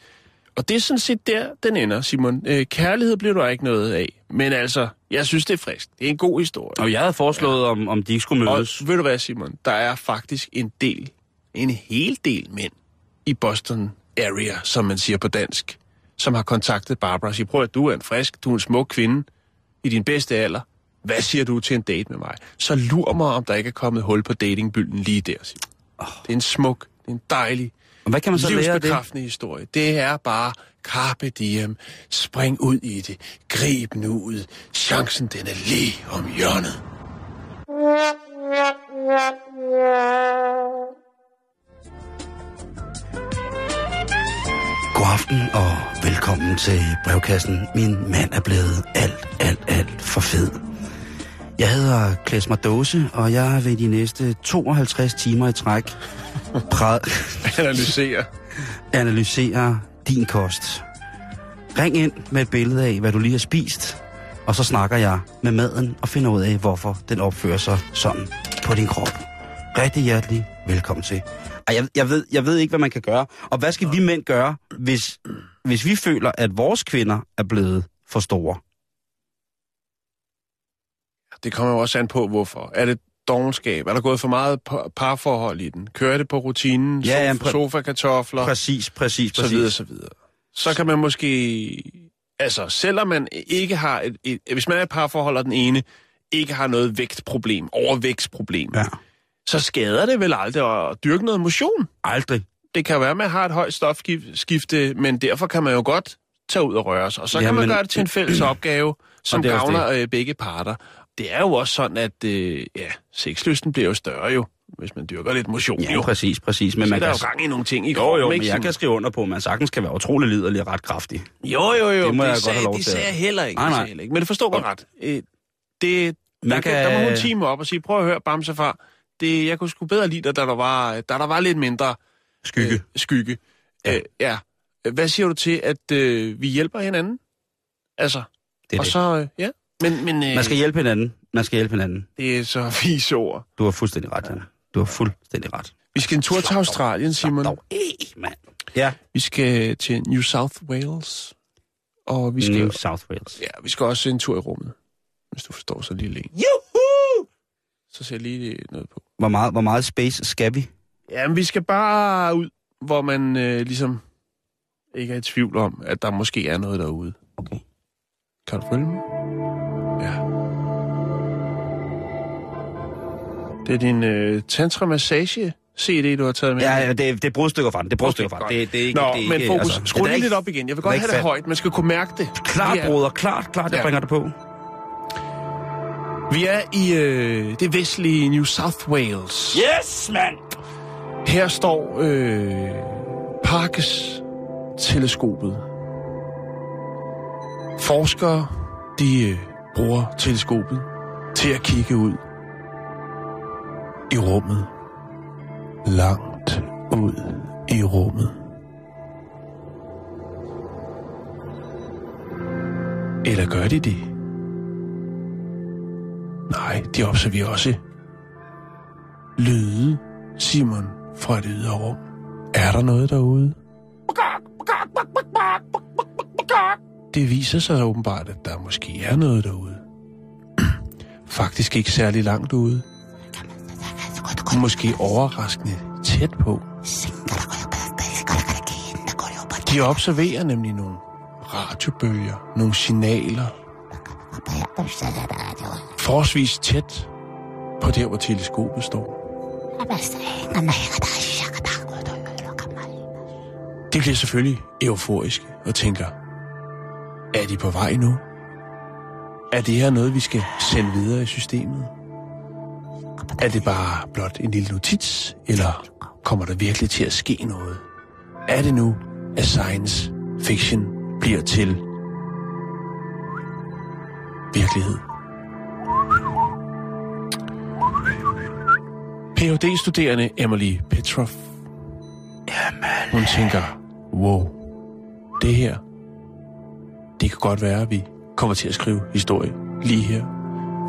Og 0.56 0.68
det 0.68 0.74
er 0.76 0.80
sådan 0.80 0.98
set 0.98 1.26
der, 1.26 1.48
den 1.62 1.76
ender, 1.76 2.00
Simon. 2.00 2.42
Øh, 2.46 2.66
kærlighed 2.66 3.16
bliver 3.16 3.34
der 3.34 3.48
ikke 3.48 3.64
noget 3.64 3.92
af. 3.92 4.08
Men 4.30 4.52
altså, 4.52 4.88
jeg 5.10 5.26
synes, 5.26 5.44
det 5.44 5.54
er 5.54 5.58
frisk. 5.58 5.88
Det 5.98 6.06
er 6.06 6.10
en 6.10 6.16
god 6.16 6.40
historie. 6.40 6.84
Og 6.84 6.92
jeg 6.92 7.00
havde 7.00 7.12
foreslået, 7.12 7.64
om, 7.64 7.88
om 7.88 8.02
de 8.02 8.12
ikke 8.12 8.22
skulle 8.22 8.50
Og 8.50 8.56
mødes. 8.56 8.86
ved 8.88 8.96
du 8.96 9.02
hvad, 9.02 9.18
Simon? 9.18 9.54
Der 9.64 9.72
er 9.72 9.94
faktisk 9.94 10.48
en 10.52 10.72
del, 10.80 11.10
en 11.54 11.70
hel 11.70 12.18
del 12.24 12.46
mænd 12.50 12.72
i 13.26 13.34
Boston 13.34 13.90
area, 14.16 14.54
som 14.64 14.84
man 14.84 14.98
siger 14.98 15.18
på 15.18 15.28
dansk, 15.28 15.78
som 16.16 16.34
har 16.34 16.42
kontaktet 16.42 16.98
Barbara 16.98 17.28
og 17.28 17.34
siger, 17.34 17.46
prøv 17.46 17.62
at 17.62 17.74
du 17.74 17.86
er 17.86 17.94
en 17.94 18.02
frisk, 18.02 18.44
du 18.44 18.50
er 18.50 18.54
en 18.54 18.60
smuk 18.60 18.86
kvinde 18.90 19.24
i 19.84 19.88
din 19.88 20.04
bedste 20.04 20.36
alder. 20.36 20.60
Hvad 21.04 21.20
siger 21.20 21.44
du 21.44 21.60
til 21.60 21.74
en 21.74 21.82
date 21.82 22.06
med 22.10 22.18
mig? 22.18 22.34
Så 22.58 22.74
lur 22.74 23.12
mig, 23.12 23.26
om 23.26 23.44
der 23.44 23.54
ikke 23.54 23.68
er 23.68 23.72
kommet 23.72 24.02
hul 24.02 24.22
på 24.22 24.34
datingbylden 24.34 24.98
lige 24.98 25.20
der, 25.20 25.36
Simon. 25.42 25.60
Oh. 25.98 26.06
Det 26.22 26.28
er 26.28 26.34
en 26.34 26.40
smuk, 26.40 26.86
en 27.08 27.20
dejlig, 27.30 27.72
hvad 28.06 28.20
kan 28.20 28.32
man 28.32 28.38
så 28.38 28.48
lære 28.48 28.58
af 28.58 28.64
det? 28.64 28.72
livsbekræftende 28.74 29.22
historie. 29.22 29.66
Det 29.74 29.98
er 29.98 30.16
bare 30.16 30.52
carpe 30.84 31.30
diem. 31.30 31.76
Spring 32.10 32.60
ud 32.60 32.78
i 32.82 33.00
det. 33.00 33.20
Grib 33.48 33.94
nu 33.94 34.20
ud. 34.22 34.44
Chancen, 34.74 35.26
den 35.26 35.40
er 35.40 35.68
lige 35.68 36.04
om 36.10 36.32
hjørnet. 36.36 36.82
God 44.94 45.06
aften 45.12 45.40
og 45.54 46.02
velkommen 46.02 46.56
til 46.56 46.80
brevkassen. 47.04 47.58
Min 47.74 48.10
mand 48.10 48.32
er 48.32 48.40
blevet 48.40 48.84
alt, 48.94 49.28
alt, 49.40 49.64
alt 49.68 50.02
for 50.02 50.20
fed. 50.20 50.50
Jeg 51.58 51.70
hedder 51.70 52.14
Klesmer 52.24 52.56
Dåse, 52.56 53.10
og 53.12 53.32
jeg 53.32 53.60
vil 53.64 53.78
de 53.78 53.86
næste 53.86 54.34
52 54.42 55.14
timer 55.14 55.48
i 55.48 55.52
træk 55.52 55.84
præ- 56.54 57.60
Analysere. 57.60 58.24
analysere 58.92 59.80
din 60.08 60.24
kost. 60.26 60.62
Ring 61.78 61.96
ind 61.96 62.12
med 62.30 62.42
et 62.42 62.50
billede 62.50 62.86
af, 62.86 63.00
hvad 63.00 63.12
du 63.12 63.18
lige 63.18 63.32
har 63.32 63.38
spist, 63.38 63.96
og 64.46 64.54
så 64.54 64.64
snakker 64.64 64.96
jeg 64.96 65.20
med 65.42 65.52
maden 65.52 65.96
og 66.02 66.08
finder 66.08 66.30
ud 66.30 66.42
af, 66.42 66.58
hvorfor 66.58 66.98
den 67.08 67.20
opfører 67.20 67.56
sig 67.56 67.78
sådan 67.94 68.28
på 68.64 68.74
din 68.74 68.86
krop. 68.86 69.08
Rigtig 69.78 70.02
hjertelig 70.02 70.46
velkommen 70.66 71.02
til. 71.02 71.22
Ej, 71.68 71.74
jeg, 71.74 71.88
jeg, 71.96 72.08
ved, 72.08 72.26
jeg 72.32 72.44
ved 72.46 72.56
ikke, 72.58 72.70
hvad 72.70 72.78
man 72.78 72.90
kan 72.90 73.02
gøre. 73.02 73.26
Og 73.50 73.58
hvad 73.58 73.72
skal 73.72 73.92
vi 73.92 74.00
mænd 74.00 74.24
gøre, 74.24 74.56
hvis, 74.78 75.18
hvis 75.64 75.84
vi 75.84 75.96
føler, 75.96 76.32
at 76.38 76.56
vores 76.56 76.82
kvinder 76.84 77.20
er 77.38 77.42
blevet 77.42 77.84
for 78.08 78.20
store? 78.20 78.56
Det 81.44 81.52
kommer 81.52 81.72
jo 81.72 81.78
også 81.78 81.98
an 81.98 82.08
på, 82.08 82.28
hvorfor. 82.28 82.70
Er 82.74 82.84
det 82.84 82.98
dogenskab? 83.28 83.86
Er 83.86 83.94
der 83.94 84.00
gået 84.00 84.20
for 84.20 84.28
meget 84.28 84.60
par- 84.62 84.90
parforhold 84.96 85.60
i 85.60 85.68
den? 85.68 85.88
Kører 85.94 86.18
det 86.18 86.28
på 86.28 86.38
rutinen? 86.38 87.02
Ja, 87.02 87.24
ja, 87.24 87.32
Sofa, 87.32 87.44
præ- 87.48 87.50
sofa-kartofler? 87.52 88.44
Præcis, 88.44 88.90
præcis, 88.90 89.32
så 89.34 89.48
videre, 89.48 89.62
præcis. 89.64 89.74
så 89.76 89.84
videre. 89.84 90.08
Så 90.54 90.74
kan 90.76 90.86
man 90.86 90.98
måske... 90.98 91.82
Altså, 92.38 92.68
selvom 92.68 93.08
man 93.08 93.28
ikke 93.46 93.76
har 93.76 94.00
et, 94.00 94.16
et... 94.24 94.38
Hvis 94.52 94.68
man 94.68 94.78
er 94.78 94.82
et 94.82 94.88
parforhold, 94.88 95.36
og 95.36 95.44
den 95.44 95.52
ene 95.52 95.82
ikke 96.32 96.54
har 96.54 96.66
noget 96.66 96.98
vægtproblem, 96.98 97.68
overvægtsproblem, 97.72 98.68
Ja, 98.74 98.84
så 99.48 99.60
skader 99.60 100.06
det 100.06 100.20
vel 100.20 100.34
aldrig 100.36 100.88
at 100.90 101.04
dyrke 101.04 101.24
noget 101.24 101.40
motion. 101.40 101.88
aldrig. 102.04 102.42
Det 102.74 102.84
kan 102.84 103.00
være, 103.00 103.10
at 103.10 103.16
man 103.16 103.30
har 103.30 103.44
et 103.44 103.52
højt 103.52 103.74
stofskifte, 103.74 104.94
men 104.94 105.18
derfor 105.18 105.46
kan 105.46 105.62
man 105.62 105.72
jo 105.74 105.82
godt 105.84 106.16
tage 106.48 106.62
ud 106.62 106.74
og 106.74 106.86
røre 106.86 107.10
sig. 107.10 107.22
Og 107.22 107.28
så 107.28 107.38
kan 107.38 107.46
Jamen- 107.46 107.58
man 107.60 107.68
gøre 107.68 107.82
det 107.82 107.90
til 107.90 108.00
en 108.00 108.08
fælles 108.08 108.40
opgave, 108.50 108.94
som 109.24 109.40
er 109.40 109.48
gavner 109.48 109.88
øh, 109.88 110.08
begge 110.08 110.34
parter. 110.34 110.74
Det 111.18 111.32
er 111.32 111.40
jo 111.40 111.52
også 111.52 111.74
sådan, 111.74 111.96
at 111.96 112.24
øh, 112.24 112.66
ja, 112.76 112.90
sexlysten 113.12 113.72
bliver 113.72 113.88
jo 113.88 113.94
større 113.94 114.26
jo, 114.32 114.46
hvis 114.78 114.96
man 114.96 115.06
dyrker 115.10 115.32
lidt 115.32 115.48
motion. 115.48 115.80
Ja, 115.82 115.92
jo. 115.92 116.02
præcis, 116.02 116.40
præcis. 116.40 116.76
Men 116.76 116.86
Så 116.86 116.90
man 116.90 117.02
er 117.02 117.06
der 117.06 117.12
kan... 117.12 117.20
jo 117.20 117.26
gang 117.26 117.44
i 117.44 117.46
nogle 117.46 117.64
ting 117.64 117.88
i 117.88 117.92
Jo, 117.92 117.98
kroppen, 118.00 118.20
jo, 118.20 118.28
men 118.28 118.34
ikke? 118.34 118.46
jeg 118.46 118.62
kan 118.62 118.72
skrive 118.72 118.92
under 118.92 119.10
på, 119.10 119.22
at 119.22 119.28
man 119.28 119.40
sagtens 119.40 119.70
kan 119.70 119.82
være 119.82 119.94
utrolig 119.94 120.28
liderlig 120.28 120.60
og 120.60 120.66
ret 120.66 120.82
kraftig. 120.82 121.22
Jo, 121.44 121.72
jo, 121.72 121.90
jo. 121.90 122.06
Det 122.06 122.14
må 122.14 122.24
jeg 122.24 122.34
det 122.36 122.44
godt 122.44 122.54
have 122.54 122.64
lov 122.64 122.74
det 122.76 122.84
til. 122.84 122.92
sagde 122.92 123.06
jeg 123.06 123.14
heller 123.14 123.44
ikke. 123.44 123.58
Nej, 123.58 123.68
det 123.68 123.76
nej. 123.76 123.86
heller 123.86 124.02
ikke. 124.02 124.12
Men 124.12 124.20
det 124.20 124.26
forstår 124.26 124.50
mig 124.50 124.64
ret. 124.64 124.86
Øh, 125.02 125.22
det, 125.80 126.16
Man 126.42 126.50
der, 126.50 126.60
kan, 126.60 126.72
kan- 126.72 126.92
der 126.92 126.98
må 127.02 127.08
hun 127.08 127.16
time 127.16 127.46
op 127.46 127.58
og 127.60 127.66
sige, 127.66 127.80
prøv 127.80 127.98
at 127.98 128.04
høre, 128.04 128.20
Bamsefar, 128.20 128.78
det, 129.20 129.46
jeg 129.46 129.58
kunne 129.58 129.70
sgu 129.70 129.86
bedre 129.86 130.08
lide 130.08 130.22
dig, 130.22 130.36
da 130.36 130.40
der 130.40 130.54
var, 130.54 130.92
da 131.00 131.14
der 131.18 131.26
var 131.26 131.40
lidt 131.40 131.58
mindre 131.58 131.94
Skygge. 132.44 132.72
Øh, 132.74 132.80
skygge. 132.96 133.38
Ja. 133.84 133.94
Øh, 133.96 134.02
ja. 134.20 134.38
Hvad 134.92 135.08
siger 135.08 135.26
du 135.28 135.34
til, 135.34 135.60
at 135.64 135.90
øh, 135.92 136.40
vi 136.40 136.48
hjælper 136.48 136.80
hinanden? 136.80 137.18
Altså, 137.98 138.22
Det 138.70 138.76
er 138.76 138.80
og 138.80 138.84
det. 138.84 138.92
så, 138.92 138.98
øh, 139.20 139.26
ja. 139.38 139.48
Men, 139.82 140.04
men 140.04 140.22
øh, 140.22 140.34
Man 140.34 140.44
skal 140.44 140.56
hjælpe 140.56 140.78
hinanden. 140.78 141.14
Man 141.34 141.44
skal 141.44 141.56
hjælpe 141.56 141.72
hinanden. 141.72 142.06
det 142.16 142.38
er 142.38 142.44
så 142.44 142.72
vise 142.82 143.16
ord. 143.16 143.46
Du 143.58 143.64
har 143.64 143.70
fuldstændig 143.70 144.12
ret, 144.12 144.28
Jan. 144.28 144.42
Du 144.74 144.78
har 144.80 144.84
fuldstændig 144.86 145.52
ret. 145.52 145.74
Vi 145.94 146.00
skal 146.00 146.16
en 146.16 146.22
tur 146.22 146.40
til 146.40 146.54
Australien, 146.54 147.14
Simon. 147.14 147.44
Dog, 147.44 147.58
ej, 147.70 147.76
mand. 148.16 148.34
Ja. 148.76 148.92
Vi 149.14 149.20
skal 149.20 149.76
til 149.76 150.02
New 150.08 150.22
South 150.22 150.62
Wales. 150.62 151.34
Og 152.06 152.36
vi 152.36 152.42
skal, 152.42 152.56
New 152.58 152.70
South 152.70 153.04
Wales. 153.10 153.40
ja, 153.40 153.46
vi 153.62 153.68
skal 153.68 153.86
også 153.86 154.08
en 154.08 154.18
tur 154.18 154.36
i 154.36 154.38
rummet. 154.38 154.72
Hvis 155.32 155.42
du 155.42 155.52
forstår 155.52 155.80
så 155.80 155.94
lille 155.94 156.18
en. 156.18 156.30
Juhu! 156.34 157.26
Så 157.92 158.04
ser 158.04 158.14
jeg 158.16 158.22
lige 158.22 158.58
noget 158.70 158.88
på. 158.90 159.02
Hvor 159.18 159.28
meget, 159.28 159.52
hvor 159.52 159.60
meget 159.60 159.84
space 159.84 160.24
skal 160.24 160.54
vi? 160.54 160.70
Jamen, 161.10 161.36
vi 161.36 161.44
skal 161.44 161.62
bare 161.64 162.34
ud, 162.36 162.48
hvor 162.80 163.02
man 163.02 163.36
øh, 163.36 163.60
ligesom 163.60 164.00
ikke 164.94 165.14
er 165.14 165.18
i 165.18 165.20
tvivl 165.20 165.56
om, 165.56 165.82
at 165.86 166.02
der 166.02 166.10
måske 166.10 166.48
er 166.48 166.58
noget 166.58 166.80
derude. 166.80 167.12
Okay. 167.36 167.58
Kan 168.46 168.60
du 168.60 168.66
følge 168.72 168.86
mig? 168.86 169.00
Det 173.66 173.74
er 173.74 173.78
din 173.78 174.04
øh, 174.04 174.42
tantra 174.48 174.86
massage 174.86 175.52
CD, 175.80 176.16
du 176.18 176.24
har 176.24 176.32
taget 176.32 176.54
med. 176.56 176.62
Ja, 176.62 176.76
ja 176.76 176.88
det, 176.88 176.98
det 176.98 177.24
er 177.24 177.30
brudstykker 177.30 177.70
fra 177.70 177.78
den. 177.82 177.90
Det 177.90 177.92
er 177.92 177.96
brudstykker 178.04 178.28
fra 178.28 178.38
den. 178.38 178.48
Det, 178.58 178.72
det 178.72 178.82
er 178.82 178.86
ikke, 178.86 179.00
Nå, 179.00 179.06
det 179.14 179.24
er 179.24 179.28
men 179.28 179.40
ikke, 179.40 179.46
fokus. 179.46 179.60
altså, 179.62 179.80
Skru 179.84 180.04
lige 180.04 180.20
lidt 180.20 180.32
op 180.32 180.48
igen. 180.48 180.68
Jeg 180.68 180.76
vil 180.76 180.82
godt 180.82 180.94
have 180.94 181.06
det 181.06 181.14
fat. 181.14 181.22
højt. 181.22 181.46
Man 181.46 181.56
skal 181.56 181.70
kunne 181.70 181.88
mærke 181.88 182.12
det. 182.18 182.28
Klart, 182.44 182.78
er- 182.78 182.86
broder. 182.86 183.08
Klart, 183.08 183.52
klart. 183.52 183.70
Jeg 183.70 183.76
Ja. 183.78 183.82
bringer 183.82 184.00
det 184.00 184.08
på. 184.08 184.28
Vi 186.32 186.46
er 186.46 186.60
i 186.72 186.94
øh, 186.94 187.54
det 187.60 187.74
vestlige 187.74 188.28
New 188.28 188.44
South 188.44 188.88
Wales. 188.90 189.58
Yes, 189.80 190.10
mand! 190.12 190.36
Her 191.26 191.48
står 191.48 191.98
øh, 192.00 192.50
Parkes-teleskopet. 193.44 195.56
Forskere, 197.80 198.46
de 198.98 199.28
øh, 199.30 199.36
bruger 199.76 200.04
teleskopet 200.18 200.80
til 201.36 201.52
at 201.52 201.62
kigge 201.62 201.96
ud 201.96 202.12
i 204.12 204.18
rummet. 204.18 204.66
Langt 205.86 206.62
ud 206.92 207.12
i 207.68 207.82
rummet. 207.82 208.30
Eller 213.26 213.46
gør 213.46 213.68
de 213.68 213.80
det? 213.80 213.96
Nej, 216.50 216.82
de 216.96 217.02
observerer 217.08 217.46
også 217.46 217.74
lyde, 219.38 219.98
Simon, 220.38 220.84
fra 221.16 221.36
det 221.36 221.50
ydre 221.50 221.72
rum. 221.72 221.96
Er 222.54 222.72
der 222.72 222.82
noget 222.82 223.10
derude? 223.10 223.54
Det 227.14 227.30
viser 227.30 227.58
sig 227.58 227.84
åbenbart, 227.84 228.28
at 228.28 228.44
der 228.44 228.58
måske 228.58 229.04
er 229.04 229.16
noget 229.16 229.44
derude. 229.44 229.76
Faktisk 231.26 231.76
ikke 231.76 231.92
særlig 231.92 232.24
langt 232.24 232.52
ude. 232.52 232.82
Måske 234.60 234.94
overraskende 234.98 235.78
tæt 236.04 236.30
på. 236.40 236.60
De 239.72 239.80
observerer 239.80 240.44
nemlig 240.44 240.72
nogle 240.72 240.96
radiobølger, 241.54 242.52
nogle 242.56 242.74
signaler. 242.74 243.46
Forholdsvis 245.98 246.58
tæt 246.58 247.08
på 247.82 247.90
der, 247.90 248.06
hvor 248.06 248.16
teleskopet 248.16 248.84
står. 248.84 249.18
De 253.92 254.00
bliver 254.00 254.14
selvfølgelig 254.14 254.62
euforiske 254.82 255.46
og 255.66 255.74
tænker, 255.74 256.06
er 257.34 257.46
de 257.48 257.56
på 257.56 257.70
vej 257.70 257.96
nu? 257.96 258.16
Er 259.52 259.60
det 259.60 259.74
her 259.74 259.90
noget, 259.90 260.14
vi 260.14 260.20
skal 260.20 260.42
sende 260.72 260.92
videre 260.92 261.22
i 261.22 261.26
systemet? 261.26 262.01
Er 263.42 263.48
det 263.48 263.64
bare 263.64 264.08
blot 264.14 264.40
en 264.40 264.50
lille 264.50 264.72
notits, 264.72 265.36
eller 265.46 265.86
kommer 266.24 266.44
der 266.44 266.54
virkelig 266.54 266.90
til 266.90 267.04
at 267.04 267.12
ske 267.12 267.46
noget? 267.48 267.76
Er 268.48 268.62
det 268.62 268.74
nu, 268.74 268.94
at 269.36 269.44
science 269.44 270.12
fiction 270.40 270.86
bliver 271.20 271.40
til 271.40 271.68
virkelighed? 274.54 274.96
Ph.D.-studerende 279.36 280.28
Emily 280.36 280.76
Petrov. 280.90 281.28
Hun 283.12 283.22
tænker, 283.36 283.78
wow, 284.12 284.48
det 285.42 285.54
her, 285.54 285.78
det 287.20 287.30
kan 287.30 287.38
godt 287.40 287.62
være, 287.62 287.80
at 287.80 287.90
vi 287.90 288.04
kommer 288.36 288.54
til 288.54 288.68
at 288.68 288.74
skrive 288.74 289.00
historie 289.12 289.52
lige 289.82 290.02
her. 290.02 290.24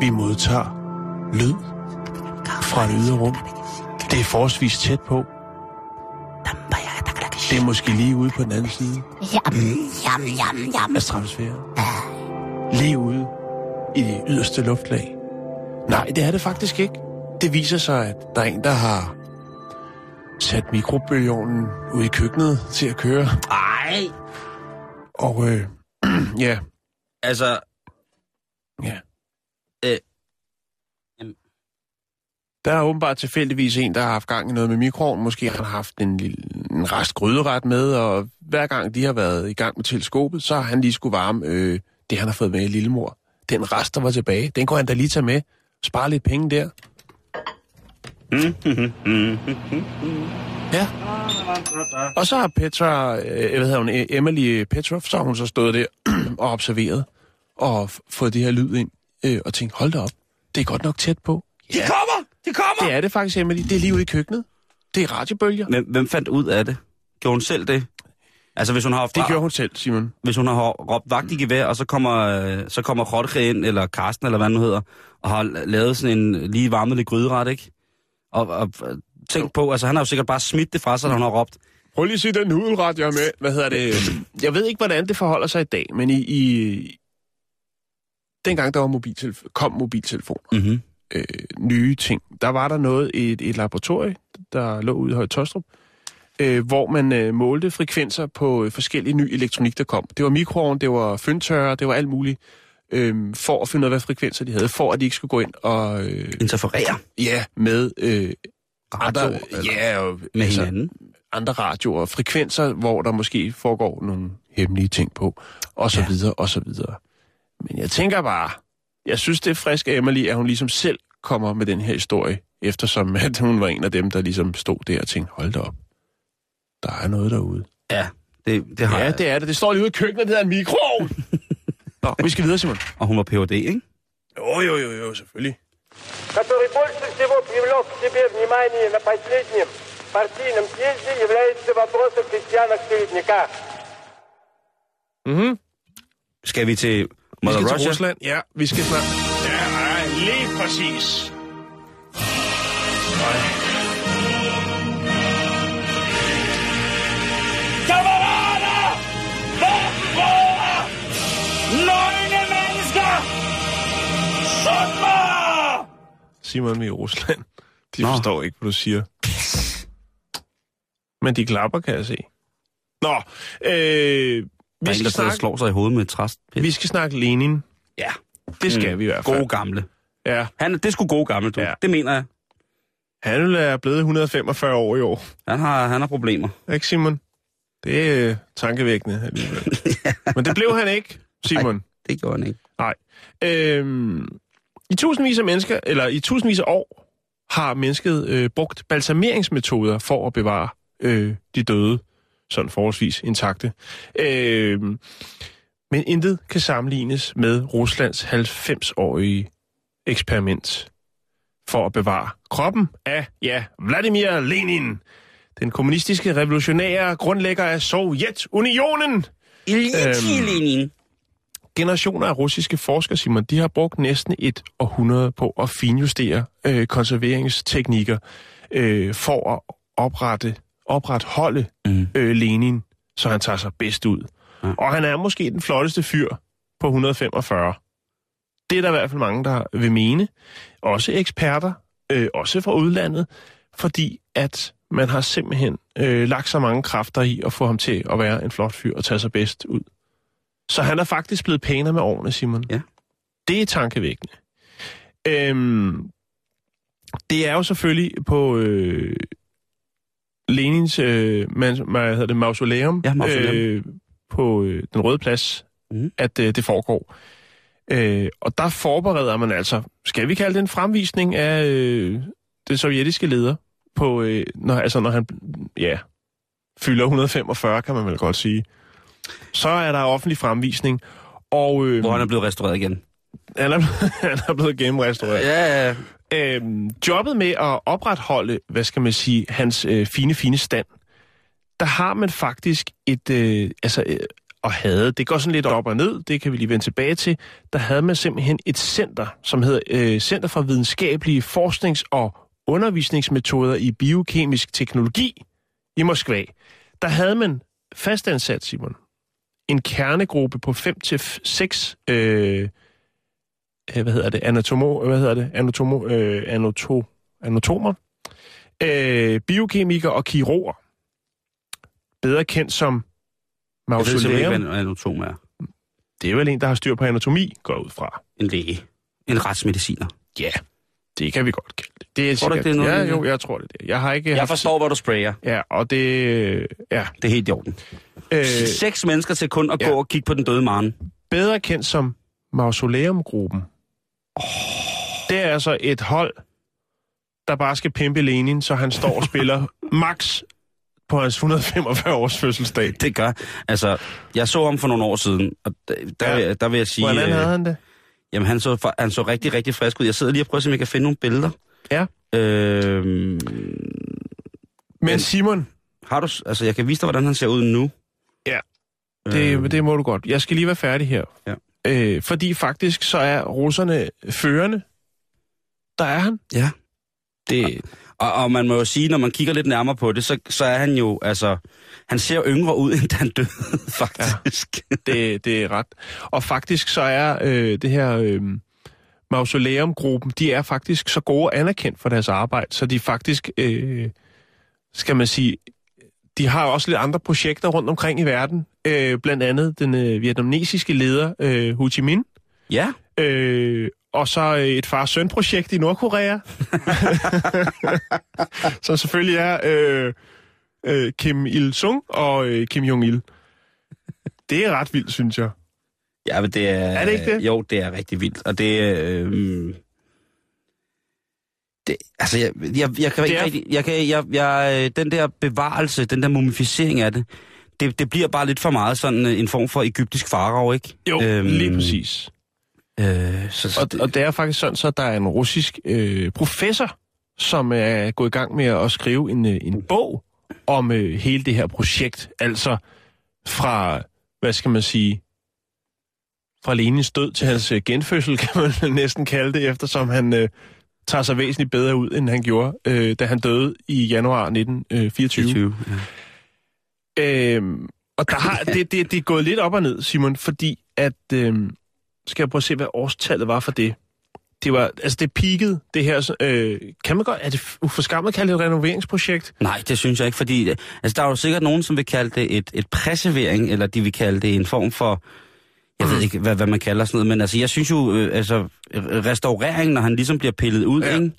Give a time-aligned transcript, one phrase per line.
[0.00, 0.80] Vi modtager
[1.32, 1.54] lyd
[2.46, 3.36] fra et ydre rum.
[4.10, 5.24] Det er forholdsvis tæt på.
[7.50, 9.02] Det er måske lige ude på den anden side
[10.96, 11.60] af stratosfæren.
[12.72, 13.26] Lige ude
[13.96, 15.16] i det yderste luftlag.
[15.88, 16.94] Nej, det er det faktisk ikke.
[17.40, 19.16] Det viser sig, at der er en, der har
[20.40, 23.26] sat mikrobølgeovnen ude i køkkenet til at køre.
[23.50, 24.10] Ej!
[25.14, 25.66] Og øh,
[26.46, 26.58] ja,
[27.24, 27.60] Altså,
[28.82, 29.00] ja.
[29.84, 29.98] Øh,
[31.18, 31.36] jamen.
[32.64, 35.24] Der er åbenbart tilfældigvis en, der har haft gang i noget med mikroovnen.
[35.24, 36.36] Måske har han haft en, lille,
[36.70, 40.54] en rest gryderet med, og hver gang de har været i gang med teleskopet, så
[40.54, 43.18] har han lige skulle varme øh, det, han har fået med i lillemor.
[43.48, 45.40] Den rest, der var tilbage, den kunne han da lige tage med.
[45.84, 46.68] Spare lidt penge der.
[50.72, 50.88] Ja.
[52.16, 55.46] Og så har Petra, øh, hvad hedder hun, øh, Emily Petrov, så har hun så
[55.46, 55.86] stået der
[56.38, 57.04] og observeret
[57.56, 58.90] og fået det her lyd ind
[59.24, 60.10] øh, og tænkt, hold da op,
[60.54, 61.44] det er godt nok tæt på.
[61.72, 62.13] de kommer!
[62.44, 62.88] De kommer!
[62.88, 63.62] Det er det faktisk, Emily.
[63.62, 64.44] Det er lige ude i køkkenet.
[64.94, 65.66] Det er radiobølger.
[65.66, 66.76] Hvem, hvem fandt ud af det?
[67.20, 67.86] Gjorde hun selv det?
[68.56, 70.12] Altså, hvis hun har, Det gjorde hun selv, Simon.
[70.22, 73.64] hvis hun har råbt vagt i gevær, og så kommer, øh, så kommer Jorge ind,
[73.64, 74.80] eller Karsten, eller hvad nu hedder,
[75.22, 77.70] og har lavet sådan en lige varmet lidt gryderet, ikke?
[78.32, 78.70] Og, og
[79.30, 81.28] tænk på, altså han har jo sikkert bare smidt det fra sig, da hun har
[81.30, 81.56] råbt.
[81.94, 83.30] Prøv lige at se den nudelret, jeg har med.
[83.40, 83.94] Hvad hedder det?
[84.42, 86.14] Jeg ved ikke, hvordan det forholder sig i dag, men i...
[86.18, 86.98] i
[88.44, 90.80] dengang der var mobiltelefon, kom mobiltelefoner, Mm-hmm.
[91.14, 91.24] Øh,
[91.58, 94.16] nye ting, der var der noget i et, et laboratorie,
[94.52, 95.62] der lå ude i Høje Tostrup,
[96.40, 100.04] øh, hvor man øh, målte frekvenser på øh, forskellige ny elektronik, der kom.
[100.16, 102.40] Det var mikroovn, det var fyndtørrer, det var alt muligt,
[102.92, 105.28] øh, for at finde ud af, hvad frekvenser de havde, for at de ikke skulle
[105.28, 106.04] gå ind og...
[106.04, 107.90] Øh, Interferere ja, med...
[107.98, 108.32] Øh,
[108.94, 110.90] Radio, andre, ja, og, med altså, hinanden.
[111.32, 115.42] andre radioer og frekvenser, hvor der måske foregår nogle hemmelige ting på,
[115.74, 116.06] og så ja.
[116.08, 116.94] videre, og så videre.
[117.60, 118.50] Men jeg tænker bare,
[119.06, 121.93] jeg synes, det er frisk af Emily, at hun ligesom selv kommer med den her
[121.93, 125.51] historie, eftersom at hun var en af dem, der ligesom stod der og tænkte, hold
[125.53, 125.73] da op,
[126.83, 127.65] der er noget derude.
[127.91, 128.07] Ja,
[128.45, 129.17] det, det har Ja, jeg.
[129.17, 129.47] det er det.
[129.47, 131.09] Det står lige ude i køkkenet, det er en mikroovn.
[132.03, 132.77] Nå, vi skal videre, Simon.
[132.99, 133.81] Og hun var Ph.D., ikke?
[134.37, 135.55] Jo, jo, jo, jo, selvfølgelig.
[136.39, 139.67] который больше всего привлек к себе внимание на последнем
[140.17, 143.49] партийном съезде, является вопрос о крестьянах-середняках.
[145.25, 145.57] Mhm.
[146.43, 147.07] Skal vi til Vi
[147.43, 147.89] Mother skal til Russia?
[147.89, 148.17] Rusland.
[148.21, 149.32] Ja, vi skal snart.
[150.14, 151.32] Nej, lige præcis.
[157.86, 158.80] Kammerater!
[159.62, 160.74] Våbenbrødre!
[161.88, 163.10] Nøgne mennesker!
[164.64, 165.86] Sund mig!
[166.42, 167.42] Simon, vi er i Rusland.
[167.96, 168.08] De Nå.
[168.08, 169.02] Forstår ikke, hvad du siger.
[171.24, 172.16] Men de klapper, kan jeg se.
[173.02, 173.16] Nå, øh,
[173.64, 174.44] Der vi, er en,
[174.86, 176.40] der skal sidder og snakke, slår sig i hovedet med et træst.
[176.54, 177.62] vi skal snakke Lenin.
[177.98, 178.10] Ja.
[178.62, 178.98] Det skal Mm.
[178.98, 179.36] vi i hvert fald.
[179.36, 179.84] Gode gamle.
[180.26, 181.60] Ja, Han, det er sgu gode gamle, du.
[181.60, 181.68] Ja.
[181.68, 181.74] Ja.
[181.82, 182.24] Det mener jeg.
[183.22, 185.24] han er blevet 145 år i år.
[185.48, 186.48] Han har, han har problemer.
[186.72, 187.20] Ikke, Simon?
[187.84, 189.78] Det er øh, tankevækkende alligevel.
[190.36, 191.84] Men det blev han ikke, Simon.
[192.08, 192.60] Det gjorde han ikke.
[192.78, 192.94] Nej.
[193.44, 194.38] Øhm,
[194.90, 197.00] I tusindvis af mennesker, eller i tusindvis af år,
[197.50, 200.68] har mennesket øh, brugt balsameringsmetoder for at bevare
[201.02, 201.98] øh, de døde,
[202.50, 203.72] sådan forholdsvis intakte.
[204.18, 204.98] Øhm,
[205.90, 209.50] men intet kan sammenlignes med Ruslands 90-årige
[210.06, 210.88] eksperiment
[211.68, 215.00] for at bevare kroppen af, ja, Vladimir Lenin,
[215.60, 219.26] den kommunistiske revolutionære grundlægger af Sovjetunionen.
[219.66, 220.44] Ilyich Øhm.
[220.46, 220.90] Lenin.
[221.76, 226.86] generationer af russiske forskere, Simon, de har brugt næsten et århundrede på at finjustere øh,
[226.86, 228.18] konserveringsteknikker
[228.70, 232.06] øh, for at oprette, opretholde Mm.
[232.14, 232.82] øh, Lenin,
[233.16, 234.20] så han tager sig bedst ud.
[234.62, 234.68] Ja.
[234.78, 236.28] Og han er måske den flotteste fyr
[236.80, 237.74] på 145.
[238.70, 240.28] Det er der i hvert fald mange, der vil mene.
[240.82, 241.72] Også eksperter,
[242.12, 243.26] øh, også fra udlandet,
[243.76, 248.02] fordi at man har simpelthen øh, lagt så mange kræfter i at få ham til
[248.10, 249.80] at være en flot fyr og tage sig bedst ud.
[250.70, 252.64] Så han er faktisk blevet pænere med årene, Simon.
[252.70, 252.80] Ja.
[253.48, 254.32] Det er tankevækkende.
[255.28, 256.10] Øhm,
[257.30, 258.58] det er jo selvfølgelig på...
[258.58, 259.16] Øh,
[260.48, 263.56] Lenins øh, man, hvad hedder det, mausoleum, Ja, mausoleum.
[263.56, 263.84] Øh,
[264.30, 266.12] på øh, den røde plads, mm.
[266.18, 267.14] at øh, det foregår.
[267.90, 272.20] Øh, og der forbereder man altså, skal vi kalde det en fremvisning af øh,
[272.68, 273.54] det sovjetiske leder,
[273.94, 275.26] på, øh, når, altså når han
[275.76, 275.98] ja,
[276.80, 278.64] fylder 145, kan man vel godt sige.
[279.52, 281.00] Så er der offentlig fremvisning,
[281.50, 283.02] og øh, Hvor han er blevet restaureret igen.
[283.56, 283.78] han, er,
[284.28, 285.40] han er blevet gennemrestaureret.
[285.40, 285.94] Ja, ja.
[286.32, 290.86] Øhm, jobbet med at opretholde, hvad skal man sige, hans øh, fine, fine stand,
[291.80, 294.18] der har man faktisk et, øh, altså, øh,
[294.64, 297.14] og havde, det går sådan lidt op og ned, det kan vi lige vende tilbage
[297.14, 297.38] til,
[297.72, 302.36] der havde man simpelthen et center, som hedder øh, Center for Videnskabelige Forsknings- og
[302.66, 305.42] Undervisningsmetoder i Biokemisk Teknologi
[305.96, 306.44] i Moskva.
[307.02, 307.62] Der havde man
[307.94, 308.96] fastansat, Simon,
[309.68, 312.68] en kernegruppe på 5 til 6 øh,
[313.96, 317.04] øh, hvad hedder det, anatomo, hvad hedder det, anatomo, øh, anato,
[317.42, 317.92] anatomer,
[318.82, 320.72] øh, biokemikere og kirurger.
[322.22, 323.04] Bedre kendt som
[323.88, 324.62] jeg ved simpelthen ikke, mausoleum.
[324.62, 325.34] hvad en anatom er.
[326.22, 328.22] Det er vel en, der har styr på anatomi, går ud fra.
[328.36, 328.80] En læge.
[329.26, 330.06] En retsmediciner.
[330.40, 330.50] Ja,
[331.18, 332.06] det kan vi godt kalde det.
[332.16, 333.66] det er Tror du ikke, det er noget, Ja, jo, jeg tror det.
[333.80, 333.84] er.
[333.86, 335.32] Jeg har ikke Jeg haft- forstår, hvor du sprayer.
[335.44, 336.66] Ja, og det...
[336.92, 337.06] Ja.
[337.16, 337.76] Det er helt i orden.
[338.32, 339.88] Øh, Seks mennesker til kun at ja.
[339.88, 340.94] gå og kigge på den døde maren.
[341.30, 342.16] bedre kendt som
[342.52, 343.60] Mausoleumgruppen.
[345.28, 346.32] Det er altså et hold,
[347.48, 349.66] der bare skal pimpe Lenin, så han står og spiller
[350.04, 350.42] max
[351.08, 352.92] på hans 145 års fødselsdag.
[353.00, 353.32] Det gør.
[353.68, 353.96] Altså,
[354.34, 356.34] jeg så ham for nogle år siden, og der, der, Ja.
[356.36, 357.04] vil, jeg- der vil jeg sige...
[357.06, 357.76] Hvordan øh, havde han det?
[358.32, 360.06] Jamen, han så, han så rigtig, rigtig frisk ud.
[360.06, 361.50] Jeg sidder lige og prøver, om jeg kan finde nogle billeder.
[361.90, 362.06] Ja.
[362.34, 363.38] Øhm,
[365.02, 365.66] Men Simon,
[366.06, 366.28] har du...
[366.46, 367.90] Altså, jeg kan vise dig, hvordan han ser ud nu.
[368.46, 368.58] Ja.
[369.26, 370.26] det, Øhm, det må du godt.
[370.26, 371.24] Jeg skal lige være færdig her.
[371.46, 371.54] Ja.
[371.86, 374.82] Øh, fordi faktisk så er russerne førende.
[375.98, 376.38] Der er han.
[376.54, 376.70] Ja.
[377.50, 377.80] Det,
[378.18, 380.64] Og, og man må jo sige, når man kigger lidt nærmere på det, så, så
[380.64, 381.56] er han jo, altså...
[382.08, 383.48] Han ser yngre ud, end han døde,
[383.88, 384.68] faktisk.
[384.90, 384.96] Ja.
[385.12, 385.86] det, det er ret.
[386.20, 388.40] Og faktisk så er øh, det her øh,
[389.30, 394.10] mausoleumgruppen, de er faktisk så gode og anerkendt for deres arbejde, så de faktisk, øh,
[394.94, 395.56] skal man sige,
[396.38, 398.66] de har også lidt andre projekter rundt omkring i verden.
[398.86, 402.24] Øh, blandt andet den øh, vietnamesiske leder øh, Ho Chi Minh,
[402.70, 402.92] ja.
[403.20, 406.38] Øh, og så øh, et far-søn-projekt i Nordkorea,
[408.82, 410.12] som selvfølgelig er øh,
[410.86, 413.20] øh, Kim Il-sung og øh, Kim Jong-il.
[414.50, 415.50] Det er ret vildt, synes jeg.
[416.26, 416.74] Ja, men det er...
[416.74, 417.40] Er det ikke det?
[417.46, 418.42] Jo, det er rigtig vildt.
[418.46, 418.80] Og det...
[418.80, 419.74] Øh,
[421.86, 423.64] det altså, jeg, jeg, jeg kan Det ikke er- rigtig...
[423.70, 427.24] Jeg kan, jeg, jeg, øh, den der bevarelse, den der mumificering af det,
[427.80, 430.96] det, det bliver bare lidt for meget sådan en form for egyptisk farao, ikke?
[431.08, 432.30] Jo, øhm, lige præcis.
[433.00, 435.78] Øh, så, så Og, det, og det er faktisk sådan, så der er en russisk
[435.84, 436.98] øh, professor,
[437.38, 440.24] som er gået i gang med at skrive en, øh, en bog
[440.66, 442.30] om øh, hele det her projekt.
[442.38, 442.76] Altså
[443.46, 444.02] fra,
[444.40, 445.22] hvad skal man sige,
[446.64, 450.48] fra Lenins død til hans øh, genfødsel, kan man næsten kalde det, eftersom han øh,
[451.06, 455.46] tager sig væsentligt bedre ud, end han gjorde, øh, da han døde i januar 1924.
[455.46, 455.74] 20,
[457.16, 457.54] ja.
[457.56, 460.78] Øhm, og der har, det, det, det er gået lidt op og ned, Simon, fordi
[460.96, 461.14] at...
[461.32, 461.76] Øhm,
[462.26, 463.94] skal jeg prøve at se, hvad årstallet var for det.
[464.64, 468.34] Det var, altså det peakede, det her, øh, kan man godt, er det uforskammet at
[468.34, 469.54] kalde det et renoveringsprojekt?
[469.60, 472.04] Nej, det synes jeg ikke, fordi øh, altså, der er jo sikkert nogen, som vil
[472.04, 475.22] kalde det et, et præservering, eller de vil kalde det en form for,
[476.00, 478.36] jeg ved ikke, hvad, hvad man kalder sådan noget, men altså, jeg synes jo, øh,
[478.36, 481.14] altså, restaurering, når han ligesom bliver pillet ud, ja.
[481.14, 481.30] ikke?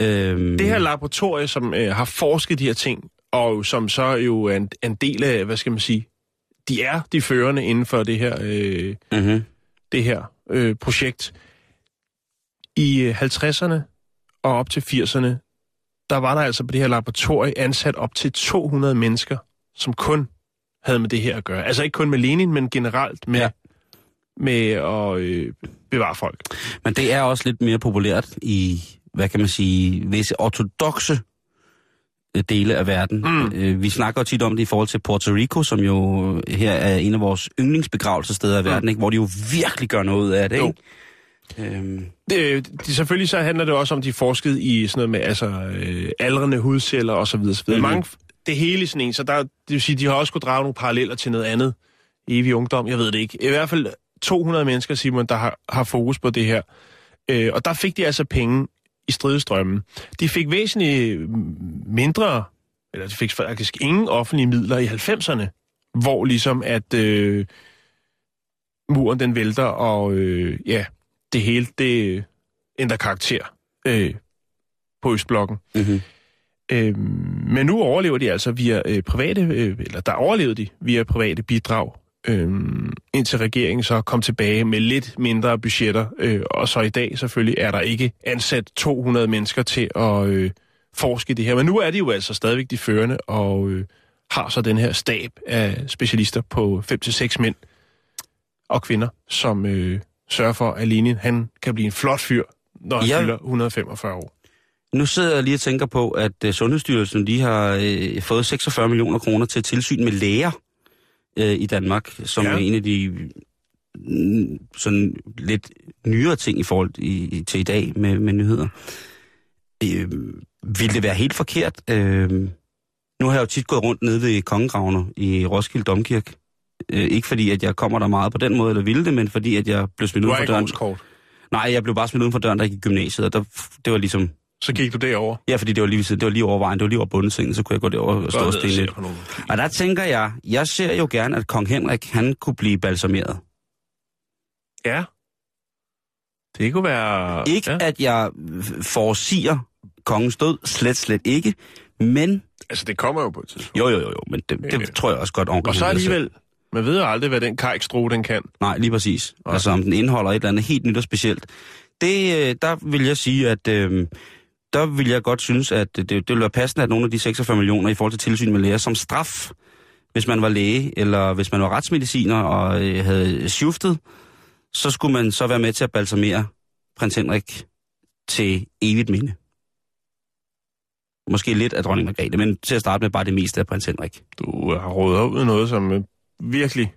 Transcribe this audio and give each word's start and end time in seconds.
Øhm, 0.00 0.58
Det 0.58 0.66
her 0.66 0.78
laboratorie, 0.78 1.48
som 1.48 1.74
øh, 1.74 1.94
har 1.94 2.04
forsket 2.04 2.58
de 2.58 2.66
her 2.66 2.74
ting, 2.74 3.10
og 3.32 3.66
som 3.66 3.88
så 3.88 4.04
jo 4.04 4.44
er 4.44 4.56
en, 4.56 4.68
en 4.82 4.94
del 4.94 5.24
af, 5.24 5.44
hvad 5.44 5.56
skal 5.56 5.72
man 5.72 5.78
sige, 5.78 6.06
de 6.68 6.82
er 6.82 7.00
de 7.12 7.20
førende 7.20 7.64
inden 7.64 7.86
for 7.86 8.02
det 8.02 8.18
her, 8.18 8.36
øh, 8.40 8.94
mm-hmm. 9.12 9.42
Det 9.92 10.04
her 10.04 10.32
øh, 10.50 10.74
projekt. 10.74 11.32
I 12.76 13.00
øh, 13.00 13.22
50'erne 13.22 13.80
og 14.42 14.52
op 14.52 14.70
til 14.70 14.80
80'erne, 14.80 15.26
der 16.10 16.16
var 16.16 16.34
der 16.34 16.42
altså 16.42 16.64
på 16.64 16.72
det 16.72 16.80
her 16.80 16.88
laboratorie 16.88 17.58
ansat 17.58 17.94
op 17.94 18.14
til 18.14 18.32
200 18.32 18.94
mennesker, 18.94 19.36
som 19.74 19.92
kun 19.92 20.28
havde 20.82 20.98
med 20.98 21.08
det 21.08 21.20
her 21.20 21.36
at 21.36 21.44
gøre. 21.44 21.64
Altså 21.64 21.82
ikke 21.82 21.92
kun 21.92 22.10
med 22.10 22.18
Lenin, 22.18 22.52
men 22.52 22.70
generelt 22.70 23.28
med, 23.28 23.40
ja. 23.40 23.50
Med 24.36 24.70
at 24.70 25.18
øh, 25.18 25.52
bevare 25.90 26.14
folk. 26.14 26.40
Men 26.84 26.94
det 26.94 27.12
er 27.12 27.22
også 27.22 27.42
lidt 27.46 27.60
mere 27.60 27.78
populært 27.78 28.36
i, 28.42 28.82
hvad 29.14 29.28
kan 29.28 29.40
man 29.40 29.48
sige, 29.48 30.06
visse 30.06 30.40
ortodoxe 30.40 31.12
øh, 31.12 31.18
dele 32.42 32.76
af 32.76 32.86
verden. 32.86 33.20
Mm. 33.20 33.52
Øh, 33.54 33.82
Vi 33.82 33.90
snakker 33.90 34.20
jo 34.20 34.24
tit 34.24 34.42
om 34.42 34.56
det 34.56 34.62
i 34.62 34.66
forhold 34.66 34.88
til 34.88 34.98
Puerto 35.00 35.34
Rico, 35.34 35.62
som 35.62 35.78
jo 35.78 36.42
her 36.48 36.72
er 36.72 36.96
en 36.96 37.14
af 37.14 37.20
vores 37.20 37.48
yndlingsbegravelsessteder 37.60 38.62
i 38.62 38.64
verden, 38.64 38.88
ikke? 38.88 38.98
hvor 38.98 39.10
de 39.10 39.16
jo 39.16 39.28
virkelig 39.52 39.88
gør 39.88 40.02
noget 40.02 40.34
af 40.34 40.48
det. 40.48 40.58
Jo. 40.58 40.66
Ikke? 41.58 41.76
Øhm, 41.76 42.06
Det, 42.30 42.68
det, 42.86 42.96
selvfølgelig 42.96 43.28
så 43.28 43.38
handler 43.38 43.64
det 43.64 43.74
også 43.74 43.94
om, 43.94 44.02
de 44.02 44.12
forskede 44.12 44.62
i 44.62 44.86
sådan 44.86 44.98
noget 44.98 45.10
med 45.10 45.20
altså, 45.20 45.46
øh, 45.76 46.10
aldrende 46.18 46.58
hudceller 46.58 47.12
og 47.12 47.28
så 47.28 47.36
videre. 47.36 47.54
Så 47.54 47.64
videre. 47.66 47.80
Mhm. 47.80 47.86
Mm-hmm. 47.86 47.96
Mange, 47.96 48.08
det 48.46 48.56
hele 48.56 48.86
sådan 48.86 49.00
en, 49.00 49.12
så 49.12 49.22
der, 49.22 49.38
det 49.38 49.48
vil 49.68 49.80
sige, 49.80 49.96
de 49.96 50.04
har 50.06 50.12
også 50.12 50.32
kunne 50.32 50.40
drage 50.40 50.62
nogle 50.62 50.74
paralleller 50.74 51.14
til 51.14 51.32
noget 51.32 51.44
andet. 51.44 51.74
Evig 52.28 52.54
ungdom, 52.54 52.86
jeg 52.88 52.98
ved 52.98 53.12
det 53.12 53.18
ikke. 53.18 53.38
I 53.44 53.48
hvert 53.48 53.68
fald 53.68 53.86
200 54.22 54.64
mennesker, 54.64 54.94
Simon, 54.94 55.26
der 55.26 55.36
har, 55.36 55.58
har 55.68 55.84
fokus 55.84 56.18
på 56.18 56.30
det 56.30 56.44
her. 56.44 56.62
Øh, 57.30 57.50
og 57.54 57.64
der 57.64 57.72
fik 57.74 57.96
de 57.96 58.06
altså 58.06 58.24
penge 58.24 58.66
i 59.08 59.12
stridestrømmen. 59.12 59.80
De 60.20 60.28
fik 60.28 60.50
væsentligt 60.50 61.30
mindre, 61.86 62.44
eller 62.94 63.06
de 63.06 63.14
fik 63.14 63.32
faktisk 63.32 63.80
ingen 63.80 64.08
offentlige 64.08 64.46
midler 64.46 64.78
i 64.78 64.86
90'erne, 64.86 65.46
hvor 66.02 66.24
ligesom 66.24 66.62
at 66.66 66.94
øh, 66.94 67.46
muren 68.88 69.20
den 69.20 69.34
vælter, 69.34 69.64
og 69.64 70.12
øh, 70.12 70.58
ja, 70.66 70.84
det 71.32 71.42
hele 71.42 71.66
det 71.78 72.24
ændrer 72.78 72.96
karakter 72.96 73.54
øh, 73.86 74.14
på 75.02 75.12
Østblokken. 75.12 75.56
mm-hmm. 75.74 76.00
Øh, 76.72 76.98
men 77.48 77.66
nu 77.66 77.82
overlever 77.82 78.18
de 78.18 78.32
altså 78.32 78.52
via 78.52 78.82
øh, 78.86 79.02
private, 79.02 79.40
øh, 79.40 79.76
eller 79.80 80.00
der 80.00 80.12
overlevede 80.12 80.54
de 80.54 80.68
via 80.80 81.04
private 81.04 81.42
bidrag, 81.42 81.92
øh, 82.28 82.48
indtil 83.14 83.38
regeringen 83.38 83.82
så 83.84 84.00
kom 84.02 84.22
tilbage 84.22 84.64
med 84.64 84.80
lidt 84.80 85.18
mindre 85.18 85.58
budgetter. 85.58 86.06
Øh, 86.18 86.40
og 86.50 86.68
så 86.68 86.80
i 86.80 86.88
dag 86.88 87.18
selvfølgelig 87.18 87.54
er 87.58 87.70
der 87.70 87.80
ikke 87.80 88.12
ansat 88.26 88.70
200 88.76 89.26
mennesker 89.28 89.62
til 89.62 89.88
at 89.96 90.26
øh, 90.26 90.50
forske 90.94 91.30
i 91.30 91.34
det 91.34 91.44
her. 91.44 91.54
Men 91.54 91.66
nu 91.66 91.78
er 91.78 91.90
de 91.90 91.98
jo 91.98 92.10
altså 92.10 92.34
stadigvæk 92.34 92.66
de 92.70 92.78
førende, 92.78 93.16
og 93.26 93.68
øh, 93.68 93.84
har 94.30 94.48
så 94.48 94.60
den 94.60 94.78
her 94.78 94.92
stab 94.92 95.30
af 95.46 95.84
specialister 95.86 96.42
på 96.50 96.82
5-6 96.92 97.36
mænd 97.38 97.54
og 98.68 98.82
kvinder, 98.82 99.08
som 99.28 99.66
øh, 99.66 100.00
sørger 100.30 100.52
for, 100.52 100.70
at 100.70 100.88
Lenin 100.88 101.16
han 101.16 101.50
kan 101.62 101.74
blive 101.74 101.86
en 101.86 101.92
flot 101.92 102.20
fyr, 102.20 102.42
når 102.80 102.98
han 103.00 103.08
Ja. 103.08 103.20
fylder 103.22 103.34
145 103.36 104.14
år. 104.14 104.34
Nu 104.94 105.06
sidder 105.06 105.34
jeg 105.34 105.44
lige 105.44 105.54
og 105.54 105.60
tænker 105.60 105.86
på, 105.86 106.10
at 106.10 106.32
uh, 106.44 106.50
Sundhedsstyrelsen 106.50 107.24
lige 107.24 107.40
har 107.40 107.76
uh, 108.16 108.22
fået 108.22 108.46
46 108.46 108.88
millioner 108.88 109.18
kroner 109.18 109.46
til 109.46 109.62
tilsyn 109.62 110.04
med 110.04 110.12
læger 110.12 110.50
uh, 111.38 111.44
i 111.44 111.66
Danmark, 111.66 112.10
som 112.24 112.44
Ja. 112.44 112.50
er 112.52 112.56
en 112.56 112.74
af 112.74 112.82
de 112.82 113.28
mm, 113.98 114.58
sådan 114.76 115.16
lidt 115.38 115.70
nyere 116.06 116.36
ting 116.36 116.58
i 116.58 116.62
forhold 116.62 116.90
i, 116.98 117.44
til 117.46 117.60
i 117.60 117.62
dag 117.62 117.92
med, 117.96 118.18
med 118.18 118.32
nyheder. 118.32 118.68
Uh, 119.84 120.12
vil 120.80 120.94
det 120.94 121.02
være 121.02 121.14
helt 121.14 121.34
forkert? 121.34 121.82
Uh, 121.90 122.30
nu 123.20 123.26
har 123.26 123.32
jeg 123.32 123.40
jo 123.40 123.46
tit 123.46 123.66
gået 123.66 123.82
rundt 123.82 124.02
nede 124.02 124.22
ved 124.22 124.42
kongegravene 124.42 125.04
i 125.16 125.46
Roskilde 125.46 125.84
Domkirke. 125.84 126.32
Uh, 126.92 126.98
ikke 126.98 127.26
fordi, 127.28 127.50
at 127.50 127.62
jeg 127.62 127.76
kommer 127.76 127.98
der 127.98 128.06
meget 128.06 128.32
på 128.32 128.38
den 128.38 128.56
måde, 128.56 128.70
eller 128.70 128.82
ville 128.82 129.04
det, 129.04 129.14
men 129.14 129.28
fordi, 129.28 129.56
at 129.56 129.68
jeg 129.68 129.88
blev 129.96 130.08
smidt 130.08 130.24
ud 130.24 130.30
for 130.30 130.44
døren. 130.46 130.68
Nej, 131.52 131.68
jeg 131.72 131.82
blev 131.82 131.94
bare 131.94 132.08
smidt 132.08 132.22
uden 132.22 132.32
for 132.32 132.38
døren, 132.38 132.58
der 132.58 132.64
gik 132.68 132.76
i 132.76 132.80
gymnasiet, 132.80 133.24
og 133.24 133.32
der, 133.32 133.44
det 133.84 133.92
var 133.92 133.98
ligesom 133.98 134.30
Så 134.62 134.72
gik 134.72 134.92
du 134.92 134.98
derover. 134.98 135.36
Ja, 135.48 135.56
fordi 135.56 135.72
det 135.72 135.80
var 135.80 135.86
lige, 135.88 136.02
det 136.02 136.22
var 136.22 136.30
lige 136.30 136.44
over 136.44 136.58
vejen, 136.58 136.78
det 136.78 136.84
var 136.84 136.88
lige 136.88 136.98
over 136.98 137.06
bundesengen, 137.06 137.54
så 137.54 137.62
kunne 137.62 137.74
jeg 137.74 137.80
gå 137.80 137.88
derover 137.88 138.14
og 138.14 138.32
stå 138.32 138.38
og 138.46 138.52
stene 138.52 138.72
lidt. 138.72 138.90
Og 139.48 139.56
der 139.58 139.68
tænker 139.68 140.02
jeg, 140.02 140.32
jeg 140.44 140.66
ser 140.66 140.94
jo 140.94 141.08
gerne, 141.10 141.36
at 141.36 141.46
kong 141.46 141.68
Henrik, 141.68 142.10
han 142.10 142.34
kunne 142.40 142.56
blive 142.56 142.78
balsameret. 142.78 143.38
Ja. 144.86 145.04
Det 146.58 146.72
kunne 146.72 146.84
være... 146.84 147.48
Ikke 147.48 147.70
ja. 147.70 147.78
at 147.80 148.00
jeg 148.00 148.30
forsiger 148.82 149.58
kongens 150.04 150.36
død, 150.36 150.58
slet 150.64 150.96
slet 150.96 151.20
ikke, 151.24 151.54
men, 152.00 152.42
Altså, 152.70 152.84
det 152.84 152.96
kommer 152.96 153.22
jo 153.22 153.30
på 153.30 153.40
et 153.40 153.48
tidspunkt. 153.48 153.78
jo 153.78 153.88
jo 153.88 153.98
jo, 154.00 154.08
jo 154.08 154.20
men 154.30 154.40
det, 154.48 154.58
Ja, 154.62 154.68
ja. 154.72 154.78
det 154.78 154.94
tror 154.94 155.10
jeg 155.10 155.18
også 155.18 155.32
godt, 155.32 155.48
onkel 155.48 155.68
Og 155.68 155.74
så 155.74 155.84
alligevel, 155.84 156.30
man 156.72 156.84
ved 156.84 156.98
jo 156.98 157.04
aldrig, 157.04 157.28
hvad 157.28 157.40
den 157.40 157.56
kajkstro, 157.56 158.08
den 158.08 158.22
kan. 158.22 158.42
Nej, 158.60 158.78
lige 158.78 158.90
præcis. 158.90 159.34
Altså 159.46 159.70
om 159.70 159.82
den 159.82 159.92
indeholder 159.92 160.30
et 160.30 160.34
eller 160.34 160.48
andet 160.48 160.64
helt 160.64 160.84
nyt 160.86 160.96
og 160.96 161.02
specielt. 161.02 161.46
Det, 162.00 162.48
øh, 162.48 162.54
der 162.62 162.76
vil 162.90 163.04
jeg 163.04 163.16
sige, 163.16 163.50
at 163.50 163.68
øh, 163.68 164.06
der 164.72 164.86
vil 164.86 165.08
jeg 165.08 165.22
godt 165.22 165.42
synes, 165.42 165.72
at 165.72 165.96
det, 165.96 166.10
det 166.10 166.28
ville 166.28 166.40
være 166.40 166.50
passende, 166.50 166.82
at 166.82 166.88
nogle 166.88 167.04
af 167.04 167.10
de 167.10 167.18
46 167.18 167.56
millioner 167.56 167.90
i 167.90 167.94
forhold 167.94 168.12
til 168.12 168.18
tilsyn 168.18 168.52
med 168.52 168.60
læger 168.60 168.78
som 168.78 168.94
straf, 168.94 169.50
hvis 170.12 170.26
man 170.26 170.42
var 170.42 170.48
læge, 170.48 170.98
eller 170.98 171.34
hvis 171.34 171.52
man 171.52 171.60
var 171.60 171.68
retsmediciner 171.68 172.40
og 172.40 172.84
øh, 172.84 173.04
havde 173.04 173.48
shiftet, 173.48 173.98
så 174.72 174.90
skulle 174.90 175.12
man 175.12 175.32
så 175.32 175.46
være 175.46 175.58
med 175.58 175.72
til 175.72 175.84
at 175.84 175.92
balsamere 175.92 176.46
prins 176.96 177.14
Henrik 177.14 177.66
til 178.28 178.66
evigt 178.82 179.10
minde. 179.10 179.34
Måske 181.30 181.54
lidt 181.54 181.72
af 181.72 181.82
dronning 181.82 182.06
Margrethe, 182.06 182.36
men 182.38 182.56
til 182.56 182.74
at 182.74 182.80
starte 182.80 183.02
med 183.02 183.10
bare 183.10 183.24
det 183.24 183.34
meste 183.34 183.60
af 183.60 183.66
prins 183.66 183.86
Henrik. 183.86 184.22
Du 184.38 184.74
har 184.74 184.88
rådet 184.88 185.20
ud 185.20 185.44
noget, 185.44 185.68
som 185.68 185.92
øh, 185.92 186.02
virkelig 186.42 186.92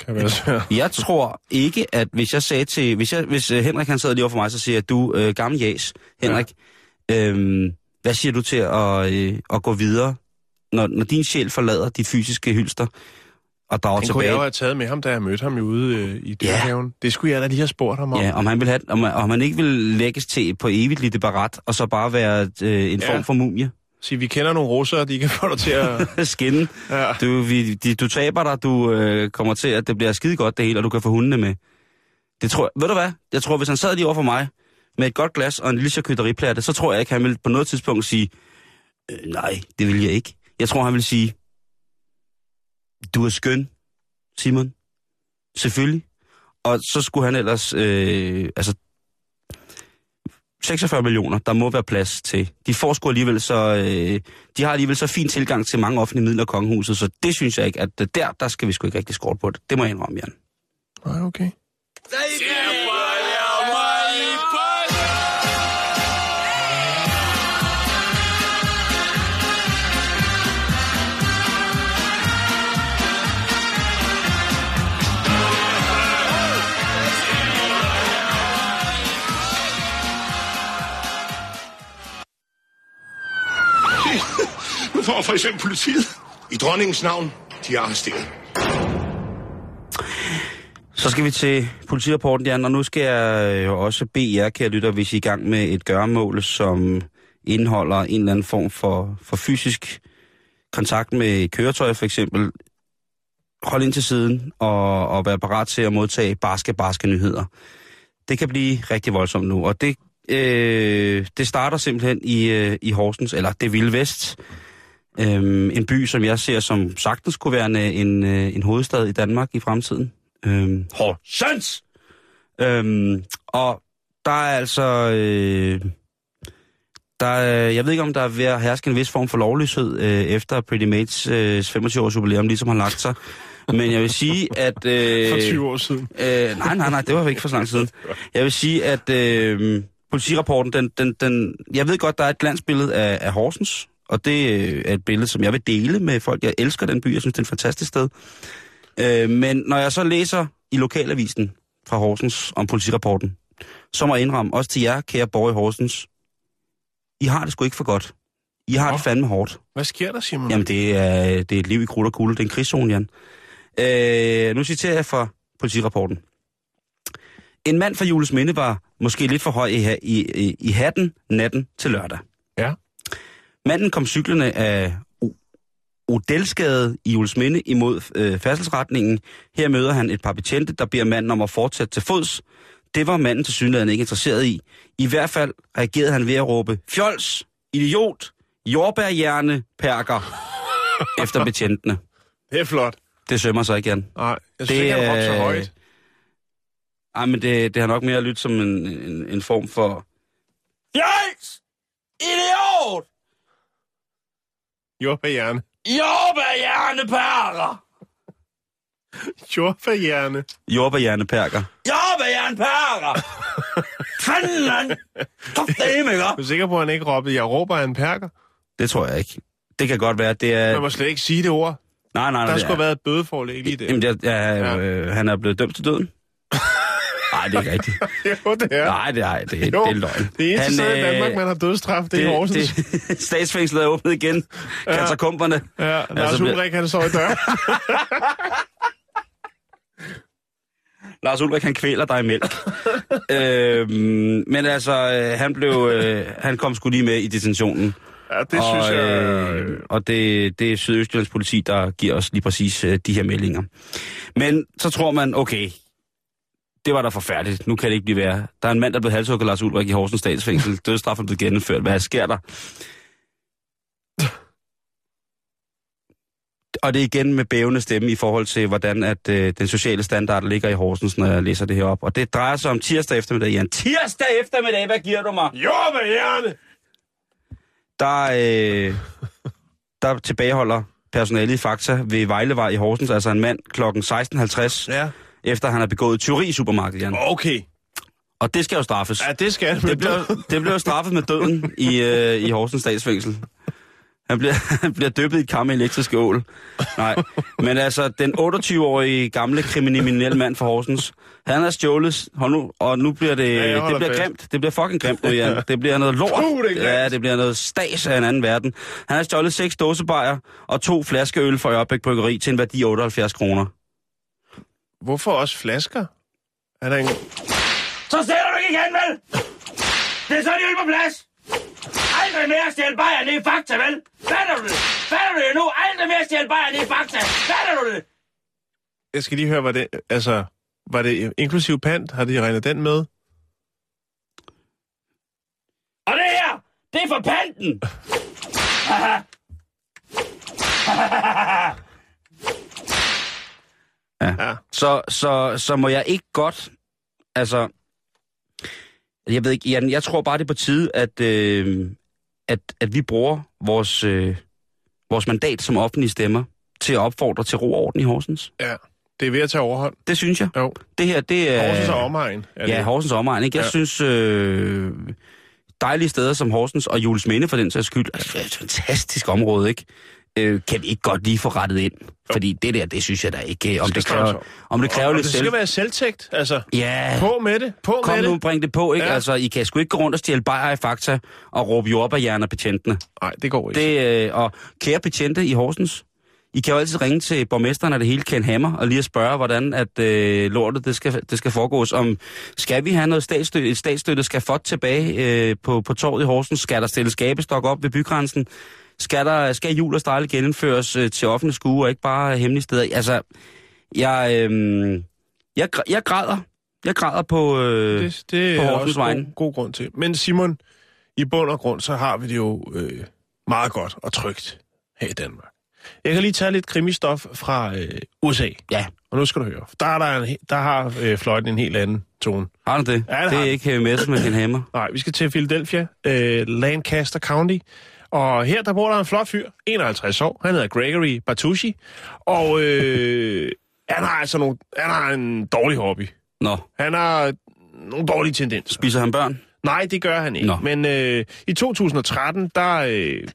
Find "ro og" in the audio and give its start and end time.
357.58-357.80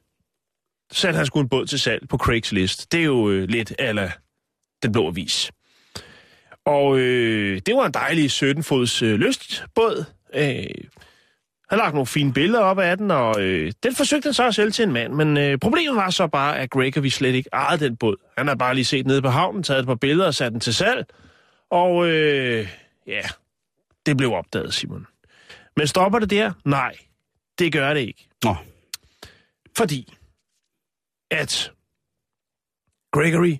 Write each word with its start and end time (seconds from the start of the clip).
satte 0.92 1.16
han 1.16 1.26
sgu 1.26 1.40
en 1.40 1.48
båd 1.48 1.66
til 1.66 1.80
salg 1.80 2.08
på 2.08 2.16
Craigslist. 2.16 2.92
Det 2.92 3.00
er 3.00 3.04
jo 3.04 3.30
øh, 3.30 3.48
lidt 3.48 3.72
ala 3.78 4.12
den 4.82 4.92
blå 4.92 5.06
avis. 5.08 5.50
Og 6.64 6.98
øh, 6.98 7.60
det 7.66 7.74
var 7.76 7.86
en 7.86 7.92
dejlig 7.94 8.30
17-fods 8.30 9.02
øh, 9.02 9.18
lystbåd. 9.18 10.04
Øh, 10.34 10.64
han 11.70 11.78
lagt 11.78 11.94
nogle 11.94 12.06
fine 12.06 12.32
billeder 12.32 12.60
op 12.60 12.78
af 12.78 12.96
den, 12.96 13.10
og 13.10 13.42
øh, 13.42 13.72
den 13.82 13.94
forsøgte 13.94 14.26
han 14.26 14.34
så 14.34 14.46
at 14.46 14.54
sælge 14.54 14.70
til 14.70 14.82
en 14.82 14.92
mand. 14.92 15.12
Men 15.12 15.36
øh, 15.36 15.58
problemet 15.58 15.96
var 15.96 16.10
så 16.10 16.26
bare, 16.26 16.58
at 16.58 16.70
Gregory 16.70 17.06
slet 17.08 17.34
ikke 17.34 17.50
ejede 17.52 17.84
den 17.84 17.96
båd. 17.96 18.16
Han 18.38 18.48
har 18.48 18.54
bare 18.54 18.74
lige 18.74 18.84
set 18.84 19.06
nede 19.06 19.22
på 19.22 19.28
havnen, 19.28 19.62
taget 19.62 19.80
et 19.80 19.86
par 19.86 19.94
billeder 19.94 20.26
og 20.26 20.34
sat 20.34 20.52
den 20.52 20.60
til 20.60 20.74
salg. 20.74 21.06
Og 21.70 22.08
øh, 22.08 22.68
ja, 23.06 23.22
det 24.06 24.16
blev 24.16 24.32
opdaget, 24.32 24.74
Simon. 24.74 25.06
Men 25.76 25.86
stopper 25.86 26.18
det 26.18 26.30
der? 26.30 26.52
Nej, 26.64 26.94
det 27.58 27.72
gør 27.72 27.94
det 27.94 28.00
ikke. 28.00 28.28
Nå, 28.44 28.56
Fordi 29.76 30.14
at 31.30 31.72
Gregory, 33.12 33.56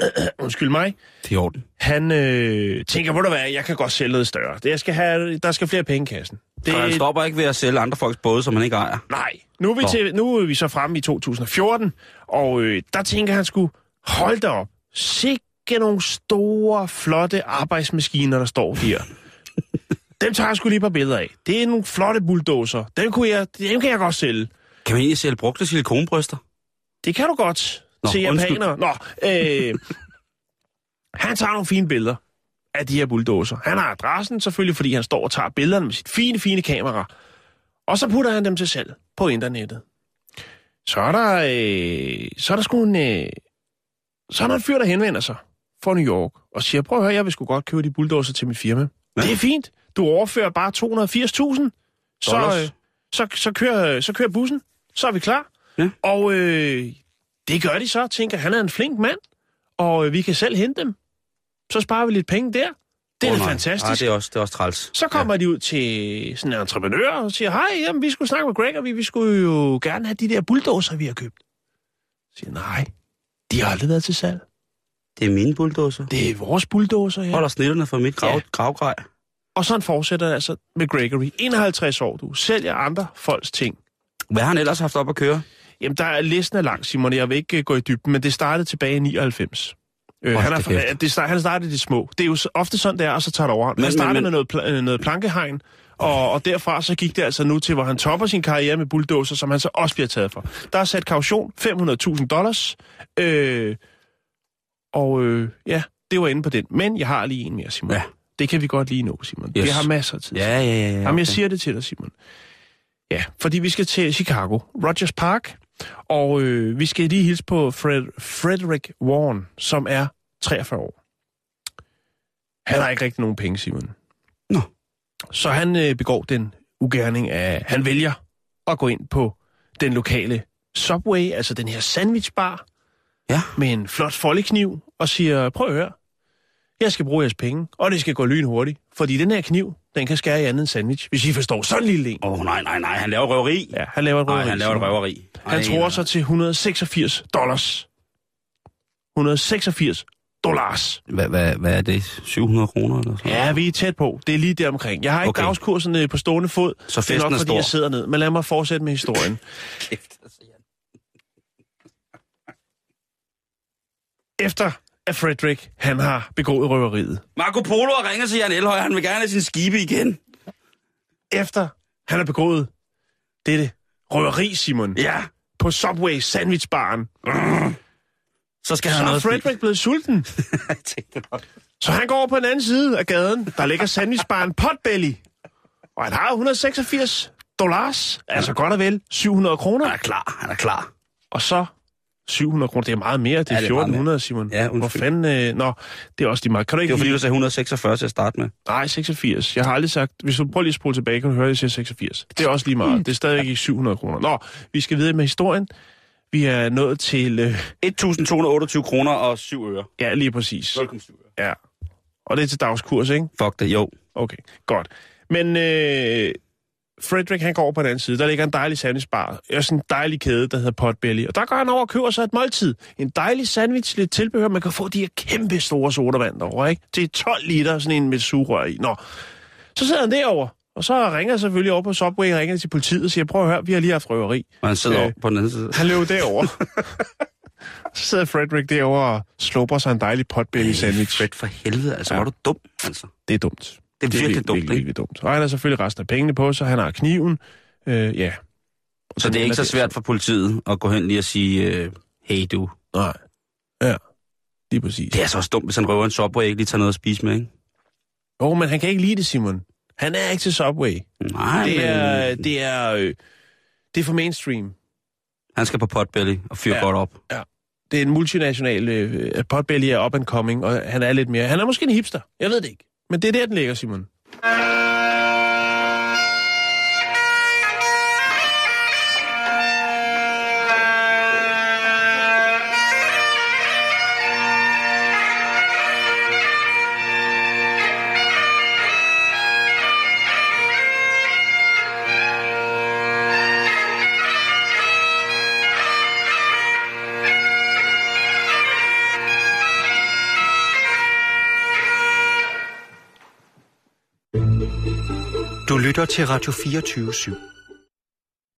undskyld 0.44 0.68
mig, 0.68 0.94
Det 1.22 1.32
er 1.36 1.38
orden. 1.40 1.64
han 1.80 2.12
øh, 2.12 2.84
tænker, 2.84 3.12
hvor 3.12 3.22
du 3.22 3.28
hvad, 3.28 3.50
jeg 3.50 3.64
kan 3.64 3.76
godt 3.76 3.92
sælge 3.92 4.12
noget 4.12 4.26
større. 4.26 4.54
Det, 4.54 4.70
jeg 4.70 4.80
skal 4.80 4.94
have, 4.94 5.38
der 5.38 5.52
skal 5.52 5.68
flere 5.68 5.84
penge 5.84 6.14
i 6.14 6.18
kassen. 6.18 6.40
Det... 6.66 6.74
Han 6.74 6.92
stopper 6.92 7.24
ikke 7.24 7.36
ved 7.36 7.44
at 7.44 7.56
sælge 7.56 7.80
andre 7.80 7.96
folks 7.96 8.16
både, 8.16 8.42
som 8.42 8.56
han 8.56 8.64
ikke 8.64 8.76
ejer. 8.76 8.98
Nej, 9.10 9.32
nu 9.60 9.70
er 9.70 9.74
vi, 9.74 9.84
til, 9.90 10.14
nu 10.14 10.36
er 10.36 10.46
vi 10.46 10.54
så 10.54 10.68
fremme 10.68 10.98
i 10.98 11.00
2014, 11.00 11.92
og 12.28 12.60
øh, 12.60 12.82
der 12.92 13.02
tænker 13.02 13.34
han 13.34 13.44
skulle 13.44 13.70
hold 14.06 14.40
da 14.40 14.48
op. 14.48 14.68
Sikke 14.94 15.78
nogle 15.78 16.02
store, 16.02 16.88
flotte 16.88 17.46
arbejdsmaskiner, 17.46 18.38
der 18.38 18.44
står 18.44 18.74
der. 18.74 19.02
dem 20.20 20.34
tager 20.34 20.48
jeg 20.48 20.56
sgu 20.56 20.68
lige 20.68 20.80
par 20.80 20.88
billeder 20.88 21.18
af. 21.18 21.30
Det 21.46 21.62
er 21.62 21.66
nogle 21.66 21.84
flotte 21.84 22.20
bulldozer. 22.20 22.84
Dem, 22.96 23.12
kunne 23.12 23.28
jeg, 23.28 23.46
dem 23.58 23.80
kan 23.80 23.90
jeg 23.90 23.98
godt 23.98 24.14
sælge. 24.14 24.48
Kan 24.86 24.94
man 24.94 25.00
egentlig 25.00 25.18
sælge 25.18 25.36
brugte 25.36 25.66
silikonbryster? 25.66 26.36
Det 27.04 27.14
kan 27.14 27.26
du 27.28 27.34
godt 27.34 27.84
Nå, 28.02 28.10
til 28.10 28.20
japanere. 28.20 28.78
Nå, 28.78 28.88
øh, 29.24 29.74
han 31.24 31.36
tager 31.36 31.52
nogle 31.52 31.66
fine 31.66 31.88
billeder 31.88 32.14
af 32.74 32.86
de 32.86 32.98
her 32.98 33.06
bulldozer. 33.06 33.56
Han 33.64 33.78
har 33.78 33.90
adressen 33.90 34.40
selvfølgelig, 34.40 34.76
fordi 34.76 34.94
han 34.94 35.02
står 35.02 35.24
og 35.24 35.30
tager 35.30 35.48
billederne 35.48 35.86
med 35.86 35.92
sit 35.92 36.08
fine, 36.08 36.38
fine 36.38 36.62
kamera. 36.62 37.04
Og 37.86 37.98
så 37.98 38.08
putter 38.08 38.30
han 38.30 38.44
dem 38.44 38.56
til 38.56 38.68
salg 38.68 38.94
på 39.16 39.28
internettet. 39.28 39.80
Så 40.86 41.00
er 41.00 41.12
der, 41.12 41.34
øh, 41.34 42.28
så 42.38 42.52
er 42.52 42.56
der 42.56 42.62
sgu 42.62 42.82
en, 42.82 42.96
øh, 42.96 43.28
så 44.30 44.44
er 44.44 44.48
der 44.48 44.54
en 44.54 44.62
fyr, 44.62 44.78
der 44.78 44.84
henvender 44.84 45.20
sig 45.20 45.36
fra 45.84 45.94
New 45.94 46.04
York 46.06 46.32
og 46.54 46.62
siger, 46.62 46.82
prøv 46.82 46.98
at 46.98 47.04
høre, 47.04 47.14
jeg 47.14 47.24
vil 47.24 47.32
sgu 47.32 47.44
godt 47.44 47.64
købe 47.64 47.82
de 47.82 47.90
bulldozer 47.90 48.32
til 48.32 48.48
mit 48.48 48.58
firma. 48.58 48.88
Ja. 49.16 49.22
Det 49.22 49.32
er 49.32 49.36
fint. 49.36 49.72
Du 49.96 50.04
overfører 50.04 50.50
bare 50.50 50.72
280.000. 50.76 51.70
Så, 52.22 52.36
øh, 52.36 52.68
så, 53.12 53.26
så, 53.34 53.52
kører, 53.52 54.00
så 54.00 54.12
kører 54.12 54.28
bussen. 54.28 54.62
Så 54.94 55.06
er 55.06 55.12
vi 55.12 55.18
klar. 55.18 55.50
Ja. 55.78 55.90
Og 56.02 56.32
øh, 56.32 56.92
det 57.48 57.62
gør 57.62 57.78
de 57.78 57.88
så, 57.88 58.06
tænker, 58.06 58.36
han 58.36 58.54
er 58.54 58.60
en 58.60 58.68
flink 58.68 58.98
mand, 58.98 59.18
og 59.78 60.06
øh, 60.06 60.12
vi 60.12 60.22
kan 60.22 60.34
selv 60.34 60.56
hente 60.56 60.80
dem. 60.80 60.94
Så 61.72 61.80
sparer 61.80 62.06
vi 62.06 62.12
lidt 62.12 62.26
penge 62.26 62.52
der. 62.52 62.68
Det 63.20 63.28
er 63.28 63.32
da 63.32 63.38
nej. 63.38 63.48
fantastisk. 63.48 63.84
Ej, 63.84 63.94
det 63.94 64.02
er 64.02 64.10
også, 64.10 64.30
det 64.32 64.36
er 64.36 64.40
også 64.40 64.54
træls. 64.54 64.90
Så 64.94 65.08
kommer 65.08 65.34
ja. 65.34 65.38
de 65.38 65.48
ud 65.48 65.58
til 65.58 66.38
sådan 66.38 66.52
en 66.52 66.60
entreprenør 66.60 67.10
og 67.10 67.32
siger, 67.32 67.50
hej, 67.50 67.66
jamen, 67.86 68.02
vi 68.02 68.10
skulle 68.10 68.28
snakke 68.28 68.46
med 68.46 68.54
Greg, 68.54 68.78
og 68.78 68.84
vi, 68.84 68.92
vi 68.92 69.02
skulle 69.02 69.42
jo 69.42 69.78
gerne 69.82 70.06
have 70.06 70.14
de 70.14 70.28
der 70.28 70.40
bulldozer, 70.40 70.96
vi 70.96 71.06
har 71.06 71.14
købt. 71.14 71.38
Så 72.32 72.38
siger, 72.38 72.52
nej, 72.52 72.84
de 73.52 73.62
har 73.62 73.70
aldrig 73.70 73.88
været 73.88 74.04
til 74.04 74.14
salg. 74.14 74.40
Det 75.18 75.26
er 75.26 75.30
mine 75.30 75.54
bulldozer. 75.54 76.06
Det 76.06 76.30
er 76.30 76.34
vores 76.34 76.66
bulldozer, 76.66 77.22
ja. 77.22 77.30
Holder 77.30 77.48
snitterne 77.48 77.86
for 77.86 77.98
mit 77.98 78.16
grav, 78.16 78.30
Ja. 78.30 78.34
ja. 78.34 78.40
gravgrej. 78.52 78.94
Og 79.56 79.64
sådan 79.64 79.82
fortsætter 79.82 80.26
det 80.26 80.34
altså 80.34 80.56
med 80.76 80.88
Gregory. 80.88 81.30
51 81.38 82.00
år, 82.00 82.16
du 82.16 82.34
sælger 82.34 82.74
andre 82.74 83.06
folks 83.14 83.50
ting. 83.50 83.78
Hvad 84.30 84.42
har 84.42 84.48
han 84.48 84.58
ellers 84.58 84.78
haft 84.78 84.96
op 84.96 85.08
at 85.08 85.16
køre? 85.16 85.42
Jamen, 85.80 85.96
der 85.96 86.04
er 86.04 86.20
listen 86.20 86.58
er 86.58 86.62
lang, 86.62 86.84
Simon. 86.86 87.12
Jeg 87.12 87.28
vil 87.28 87.36
ikke 87.36 87.58
øh, 87.58 87.64
gå 87.64 87.76
i 87.76 87.80
dybden, 87.80 88.12
men 88.12 88.22
det 88.22 88.32
startede 88.32 88.64
tilbage 88.68 88.96
i 88.96 88.98
99. 88.98 89.74
Øh, 90.24 90.36
han, 90.38 90.52
er, 90.52 90.60
kæft. 90.62 91.00
det 91.00 91.12
start, 91.12 91.28
han 91.28 91.40
startede 91.40 91.68
i 91.68 91.72
det 91.72 91.80
små. 91.80 92.08
Det 92.18 92.24
er 92.24 92.28
jo 92.28 92.36
ofte 92.54 92.78
sådan, 92.78 92.98
det 92.98 93.06
er, 93.06 93.10
og 93.10 93.22
så 93.22 93.30
tager 93.30 93.48
det. 93.68 93.76
Men- 93.76 93.84
Han 93.84 93.92
startede 93.92 94.14
men- 94.14 94.22
med 94.22 94.30
noget, 94.30 94.54
pl- 94.54 94.68
øh, 94.68 94.82
noget 94.82 95.00
plankehegn, 95.00 95.60
og, 95.98 96.30
og 96.32 96.44
derfra 96.44 96.82
så 96.82 96.94
gik 96.94 97.16
det 97.16 97.22
altså 97.22 97.44
nu 97.44 97.58
til, 97.58 97.74
hvor 97.74 97.84
han 97.84 97.96
topper 97.98 98.26
sin 98.26 98.42
karriere 98.42 98.76
med 98.76 98.86
bulldozer, 98.86 99.36
som 99.36 99.50
han 99.50 99.60
så 99.60 99.68
også 99.74 99.94
bliver 99.94 100.06
taget 100.08 100.32
for. 100.32 100.44
Der 100.72 100.78
er 100.78 100.84
sat 100.84 101.04
kaution, 101.04 101.52
500.000 101.60 102.26
dollars, 102.26 102.76
øh, 103.18 103.76
og 104.94 105.22
øh, 105.24 105.48
ja, 105.66 105.82
det 106.10 106.20
var 106.20 106.28
inde 106.28 106.42
på 106.42 106.50
den. 106.50 106.66
Men 106.70 106.98
jeg 106.98 107.06
har 107.06 107.26
lige 107.26 107.44
en 107.44 107.56
mere, 107.56 107.70
Simon. 107.70 107.92
Ja. 107.92 108.02
Det 108.38 108.48
kan 108.48 108.60
vi 108.62 108.66
godt 108.66 108.88
lige 108.90 109.02
nå, 109.02 109.18
Simon. 109.22 109.52
Yes. 109.56 109.64
Vi 109.64 109.70
har 109.70 109.82
masser 109.82 110.14
af 110.14 110.22
tid. 110.22 110.36
Ja, 110.36 110.58
ja, 110.60 110.64
ja. 110.64 110.90
ja 110.90 111.00
Jamen, 111.00 111.18
jeg 111.18 111.26
siger 111.26 111.48
det 111.48 111.60
til 111.60 111.74
dig, 111.74 111.84
Simon. 111.84 112.10
Ja, 113.10 113.24
fordi 113.40 113.58
vi 113.58 113.68
skal 113.70 113.86
til 113.86 114.14
Chicago, 114.14 114.58
Rogers 114.58 115.12
Park, 115.12 115.56
og 116.08 116.40
øh, 116.42 116.78
vi 116.78 116.86
skal 116.86 117.08
lige 117.08 117.22
hilse 117.22 117.44
på 117.44 117.70
Fred, 117.70 118.02
Frederick 118.18 118.92
Warren, 119.00 119.46
som 119.58 119.86
er 119.90 120.06
43 120.40 120.80
år. 120.80 121.04
Han 122.70 122.82
har 122.82 122.90
ikke 122.90 123.04
rigtig 123.04 123.20
nogen 123.20 123.36
penge, 123.36 123.58
Simon. 123.58 123.90
Nå. 124.50 124.60
Så 125.32 125.50
han 125.50 125.76
øh, 125.76 125.94
begår 125.94 126.22
den 126.22 126.54
ugerning 126.80 127.30
af, 127.30 127.64
han 127.66 127.84
vælger 127.84 128.12
at 128.66 128.78
gå 128.78 128.88
ind 128.88 129.08
på 129.08 129.36
den 129.80 129.92
lokale 129.92 130.42
Subway, 130.76 131.32
altså 131.32 131.54
den 131.54 131.68
her 131.68 131.80
sandwichbar, 131.80 132.66
Ja. 133.30 133.40
med 133.58 133.72
en 133.72 133.88
flot 133.88 134.12
foldekniv, 134.12 134.80
og 134.98 135.08
siger, 135.08 135.50
prøv 135.50 135.66
at 135.66 135.72
høre, 135.72 135.90
jeg 136.80 136.92
skal 136.92 137.04
bruge 137.04 137.22
jeres 137.22 137.34
penge, 137.34 137.66
og 137.78 137.90
det 137.90 138.00
skal 138.00 138.14
gå 138.14 138.24
lynhurtigt, 138.24 138.78
fordi 138.96 139.16
den 139.16 139.30
her 139.30 139.40
kniv, 139.40 139.74
den 139.94 140.06
kan 140.06 140.16
skære 140.16 140.42
i 140.42 140.44
andet 140.44 140.60
end 140.60 140.66
sandwich, 140.66 141.08
hvis 141.10 141.24
I 141.24 141.32
forstår 141.32 141.62
sådan 141.62 141.82
en 141.84 141.88
lille 141.90 142.10
en. 142.10 142.18
Åh, 142.22 142.32
oh, 142.32 142.44
nej, 142.44 142.62
nej, 142.62 142.78
nej. 142.78 142.96
Han 142.96 143.10
laver 143.10 143.26
røveri. 143.26 143.70
Ja, 143.72 143.84
han 143.94 144.04
laver 144.04 144.20
et 144.20 144.26
Nej, 144.26 144.34
røveri. 144.34 144.48
han 144.48 144.58
laver 144.58 144.74
et 144.74 144.82
røveri. 144.82 145.27
Han 145.46 145.58
Ej, 145.58 145.64
tror 145.64 145.88
så 145.88 146.04
til 146.04 146.18
186 146.18 147.24
dollars. 147.34 147.88
186 149.16 150.04
dollars. 150.44 151.02
Hvad, 151.08 151.28
hvad, 151.28 151.54
hvad 151.56 151.74
er 151.76 151.80
det? 151.82 152.20
700 152.24 152.66
kroner 152.66 152.98
eller 152.98 153.16
sådan 153.16 153.32
Ja, 153.32 153.52
vi 153.52 153.68
er 153.68 153.72
tæt 153.72 153.96
på. 153.96 154.20
Det 154.26 154.34
er 154.34 154.38
lige 154.38 154.54
der 154.54 154.68
omkring. 154.68 155.04
Jeg 155.04 155.12
har 155.12 155.22
ikke 155.22 155.28
okay. 155.28 155.42
Dagskursen 155.42 155.96
øh, 155.96 156.08
på 156.08 156.16
stående 156.16 156.48
fod. 156.48 156.74
Så 156.86 157.00
det 157.00 157.10
er 157.10 157.14
festen 157.14 157.16
nok, 157.18 157.32
er 157.32 157.36
fordi 157.38 157.48
stor. 157.48 157.54
jeg 157.54 157.64
sidder 157.64 157.88
ned. 157.88 158.06
Men 158.06 158.20
lad 158.20 158.30
mig 158.30 158.44
fortsætte 158.44 158.84
med 158.84 158.92
historien. 158.92 159.38
Kæft, 159.80 160.18
altså. 160.22 160.38
Efter 164.38 164.70
at 165.06 165.16
Frederick, 165.16 165.70
han 165.78 165.98
har 165.98 166.30
begået 166.36 166.70
røveriet. 166.70 167.20
Marco 167.36 167.60
Polo 167.62 167.92
har 168.02 168.10
ringet 168.10 168.28
til 168.30 168.38
Jan 168.38 168.52
Elhøj. 168.52 168.78
Han 168.78 168.94
vil 168.94 169.02
gerne 169.02 169.16
have 169.16 169.28
sin 169.28 169.42
skibe 169.42 169.80
igen. 169.80 170.18
Efter 171.32 171.68
han 172.08 172.18
har 172.18 172.24
begået 172.24 172.68
dette 173.46 173.70
røveri, 174.12 174.54
Simon, 174.54 174.98
Ja. 174.98 175.22
på 175.58 175.70
Subway 175.70 176.18
sandwichbaren, 176.20 177.08
Så 178.64 178.76
skal 178.76 178.90
så 178.90 178.96
han 178.96 179.04
er 179.06 179.08
noget 179.08 179.22
Frederick 179.22 179.60
blevet 179.60 179.78
sulten. 179.78 180.26
Jeg 180.68 180.76
tænkte 180.84 181.22
nok. 181.32 181.42
Så 181.82 181.92
han 181.92 182.06
går 182.06 182.16
over 182.16 182.26
på 182.26 182.36
den 182.36 182.44
anden 182.44 182.62
side 182.62 182.98
af 182.98 183.06
gaden. 183.06 183.44
Der 183.56 183.66
ligger 183.66 183.86
sandwichbaren 183.86 184.54
Potbelly. 184.54 185.12
Og 185.96 186.04
han 186.04 186.12
har 186.12 186.28
186 186.30 187.32
dollars. 187.58 188.20
Altså 188.28 188.52
godt 188.54 188.72
og 188.72 188.78
vel 188.78 189.00
700 189.10 189.56
kroner. 189.56 189.84
Han 189.84 189.94
er 189.94 189.98
klar. 189.98 190.36
Han 190.40 190.50
er 190.50 190.54
klar. 190.54 190.92
Og 191.30 191.42
så 191.42 191.66
700 192.28 192.68
kroner. 192.68 192.84
Det 192.84 192.92
er 192.92 192.96
meget 192.96 193.20
mere. 193.20 193.38
Det 193.38 193.50
er 193.50 193.54
Ja, 193.54 193.60
det 193.60 193.70
er 193.70 193.74
meget 193.74 193.82
1400, 193.84 194.20
Simon. 194.20 194.50
Ja, 194.52 194.68
undskyld. 194.68 194.80
Hvor 194.80 194.88
fanden... 194.88 195.24
Øh, 195.24 195.54
nå, 195.58 195.72
det 196.18 196.24
er 196.24 196.28
også 196.28 196.40
de 196.44 196.48
meget. 196.52 196.66
Kan 196.66 196.76
du 196.76 196.80
Det 196.80 196.82
ikke 196.84 196.92
var 196.92 196.98
fordi, 196.98 197.10
du 197.10 197.18
sagde 197.18 197.30
146 197.30 197.96
til 197.96 198.04
at 198.04 198.10
starte 198.10 198.40
med. 198.40 198.48
Nej, 198.68 198.86
86. 198.86 199.56
Jeg 199.56 199.64
har 199.64 199.72
aldrig 199.72 199.90
sagt... 199.90 200.12
Hvis 200.24 200.36
du 200.36 200.44
prøver 200.46 200.62
lige 200.62 200.70
at 200.70 200.74
spole 200.74 200.94
tilbage, 200.94 201.20
kan 201.20 201.30
du 201.30 201.34
høre, 201.36 201.44
at 201.44 201.48
jeg 201.48 201.56
siger 201.56 201.70
86. 201.70 202.26
Det 202.38 202.46
er 202.46 202.48
også 202.50 202.66
lige 202.66 202.76
meget. 202.76 203.06
Det 203.06 203.12
er 203.12 203.16
stadig 203.16 203.40
ikke 203.40 203.56
700 203.56 203.96
kroner. 203.96 204.20
Nå, 204.20 204.38
vi 204.72 204.80
skal 204.80 204.96
videre 204.98 205.12
med 205.12 205.24
historien. 205.24 205.68
Vi 206.32 206.44
er 206.44 206.68
nået 206.68 207.00
til... 207.00 207.38
Øh, 207.38 207.68
1.228 207.86 208.82
kroner 208.82 209.10
og 209.12 209.38
7 209.38 209.64
øre. 209.74 209.84
ja, 210.00 210.14
lige 210.14 210.30
præcis. 210.30 210.76
0,7 210.76 210.82
øre. 210.82 211.46
Ja. 211.46 211.52
Og 212.26 212.36
det 212.36 212.42
er 212.42 212.46
til 212.46 212.60
dagskurs, 212.60 213.10
ikke? 213.10 213.26
Fuck 213.42 213.58
det, 213.60 213.66
jo. 213.66 213.88
Okay, 214.14 214.36
godt. 214.66 214.88
Men 215.30 215.56
øh, 215.56 216.32
Frederick, 217.02 217.42
han 217.42 217.54
går 217.54 217.62
over 217.62 217.72
på 217.72 217.80
den 217.82 217.86
anden 217.86 217.98
side. 217.98 218.18
Der 218.18 218.26
ligger 218.26 218.44
en 218.44 218.50
dejlig 218.50 218.78
sandwichbar. 218.78 219.40
Og 219.56 219.64
sådan 219.64 219.78
en 219.78 219.82
dejlig 219.90 220.20
kæde, 220.20 220.48
der 220.48 220.56
hedder 220.56 220.70
Potbelly. 220.70 221.26
Og 221.26 221.34
der 221.34 221.44
går 221.44 221.56
han 221.56 221.68
over 221.68 221.80
og 221.80 221.88
køber 221.88 222.10
sig 222.10 222.22
et 222.24 222.32
måltid. 222.32 222.74
En 222.98 223.08
dejlig 223.16 223.48
sandwich, 223.48 223.96
lidt 223.98 224.10
tilbehør. 224.10 224.48
Man 224.48 224.60
kan 224.62 224.72
få 224.72 224.88
de 224.88 225.00
her 225.00 225.08
kæmpe 225.16 225.60
store 225.60 225.92
sodavand 225.92 226.40
derovre, 226.40 226.70
ikke? 226.70 226.82
Det 226.94 227.02
er 227.04 227.08
12 227.08 227.46
liter, 227.46 227.78
sådan 227.78 228.02
en 228.02 228.08
med 228.10 228.18
sugerør 228.18 228.64
i. 228.64 228.76
Nå. 228.80 228.96
Så 229.78 229.86
sidder 229.86 230.00
han 230.00 230.10
derovre. 230.10 230.48
Og 230.76 230.84
så 230.84 231.10
ringer 231.10 231.32
jeg 231.32 231.40
selvfølgelig 231.40 231.72
over 231.72 231.82
på 231.82 231.92
Subway, 231.92 232.32
ringer 232.32 232.56
til 232.56 232.68
politiet 232.68 233.04
og 233.04 233.10
siger, 233.10 233.24
prøv 233.24 233.42
at 233.42 233.48
høre, 233.48 233.66
vi 233.66 233.72
har 233.72 233.80
lige 233.80 233.92
haft 233.92 234.10
røveri. 234.10 234.46
Og 234.62 234.68
han 234.68 234.76
sidder 234.76 235.00
Øh. 235.00 235.06
øh. 235.06 235.12
på 235.22 235.28
den 235.30 235.36
anden 235.36 235.50
side. 235.52 235.70
Han 235.74 235.86
løb 235.86 236.08
derover. 236.18 236.46
så 237.94 238.04
sidder 238.04 238.24
Frederick 238.24 238.68
derovre 238.70 239.14
og 239.14 239.22
slupper 239.38 239.78
sig 239.78 239.90
en 239.92 240.00
dejlig 240.00 240.28
potbelly 240.28 240.72
sandwich. 240.72 241.16
Fred 241.18 241.28
for 241.32 241.46
helvede, 241.46 241.96
altså, 241.96 242.14
ja. 242.14 242.18
var 242.18 242.24
du 242.24 242.32
dum, 242.44 242.56
altså. 242.84 243.06
Det 243.28 243.34
er 243.34 243.38
dumt. 243.38 243.78
Det 244.00 244.14
er 244.14 244.20
virkelig 244.20 244.48
dumt, 244.48 244.56
virkelig, 244.56 244.76
virkelig 244.76 244.96
dumt. 244.96 245.22
Og 245.24 245.32
han 245.32 245.40
har 245.40 245.48
selvfølgelig 245.48 245.80
resten 245.84 246.00
af 246.00 246.06
pengene 246.06 246.34
på 246.34 246.52
sig. 246.52 246.66
Han 246.66 246.78
har 246.78 246.90
kniven. 246.90 247.38
Øh, 247.86 248.18
ja. 248.18 248.32
Så 249.18 249.28
det 249.30 249.40
er 249.40 249.44
ikke 249.44 249.56
så 249.56 249.64
svært 249.64 249.92
for 249.92 250.00
politiet 250.00 250.60
at 250.66 250.80
gå 250.80 250.90
hen 250.90 251.06
lige 251.06 251.18
og 251.18 251.24
sige, 251.24 251.74
øh, 251.76 251.92
hey 252.24 252.46
du. 252.52 252.70
Nej. 252.96 253.12
Ja. 253.82 253.96
Lige 254.70 254.80
præcis. 254.80 255.12
Det 255.12 255.22
er 255.22 255.26
så 255.26 255.38
også 255.38 255.48
dumt, 255.52 255.64
hvis 255.64 255.76
han 255.76 255.88
røver 255.88 256.04
en 256.04 256.10
Subway 256.10 256.42
og 256.42 256.46
ikke 256.46 256.56
lige 256.56 256.66
tager 256.66 256.78
noget 256.78 256.88
at 256.88 256.94
spise 256.94 257.26
med, 257.26 257.34
ikke? 257.34 257.48
Jo, 258.42 258.54
men 258.54 258.68
han 258.68 258.80
kan 258.80 258.88
ikke 258.88 259.02
lide 259.02 259.16
det, 259.16 259.26
Simon. 259.26 259.62
Han 259.98 260.14
er 260.14 260.30
ikke 260.30 260.40
til 260.40 260.54
Subway. 260.54 260.98
Nej, 261.32 261.64
Det 261.66 261.76
men 261.76 261.84
er, 261.86 262.34
det 262.34 262.62
er, 262.62 262.92
øh, 262.92 263.14
det 263.94 264.00
er 264.00 264.04
for 264.04 264.12
mainstream. 264.12 264.74
han 265.56 265.66
skal 265.66 265.78
på 265.78 265.86
potbelly 265.86 266.36
og 266.50 266.58
fyre 266.58 266.74
Ja. 266.74 266.78
ja. 266.80 266.84
godt 266.84 266.96
op. 266.96 267.44
Det 267.90 267.98
er 267.98 268.02
en 268.02 268.10
multinational 268.10 268.88
øh, 268.88 269.44
potbelly 269.48 269.84
er 269.84 270.04
up 270.06 270.14
and 270.14 270.24
coming, 270.24 270.64
og 270.64 270.82
han 270.90 271.02
er 271.02 271.12
lidt 271.12 271.28
mere... 271.28 271.48
Han 271.48 271.60
er 271.60 271.64
måske 271.64 271.84
en 271.84 271.90
hipster. 271.90 272.20
Jeg 272.40 272.50
ved 272.50 272.60
det 272.60 272.68
ikke. 272.68 272.84
Men 273.10 273.22
det 273.22 273.28
er 273.28 273.32
der, 273.32 273.46
den 273.46 273.54
ligger, 273.54 273.74
Simon. 273.74 274.06
Lytter 305.98 306.14
til 306.14 306.26
Radio 306.26 306.52
24 306.52 307.12
/7. 307.12 307.57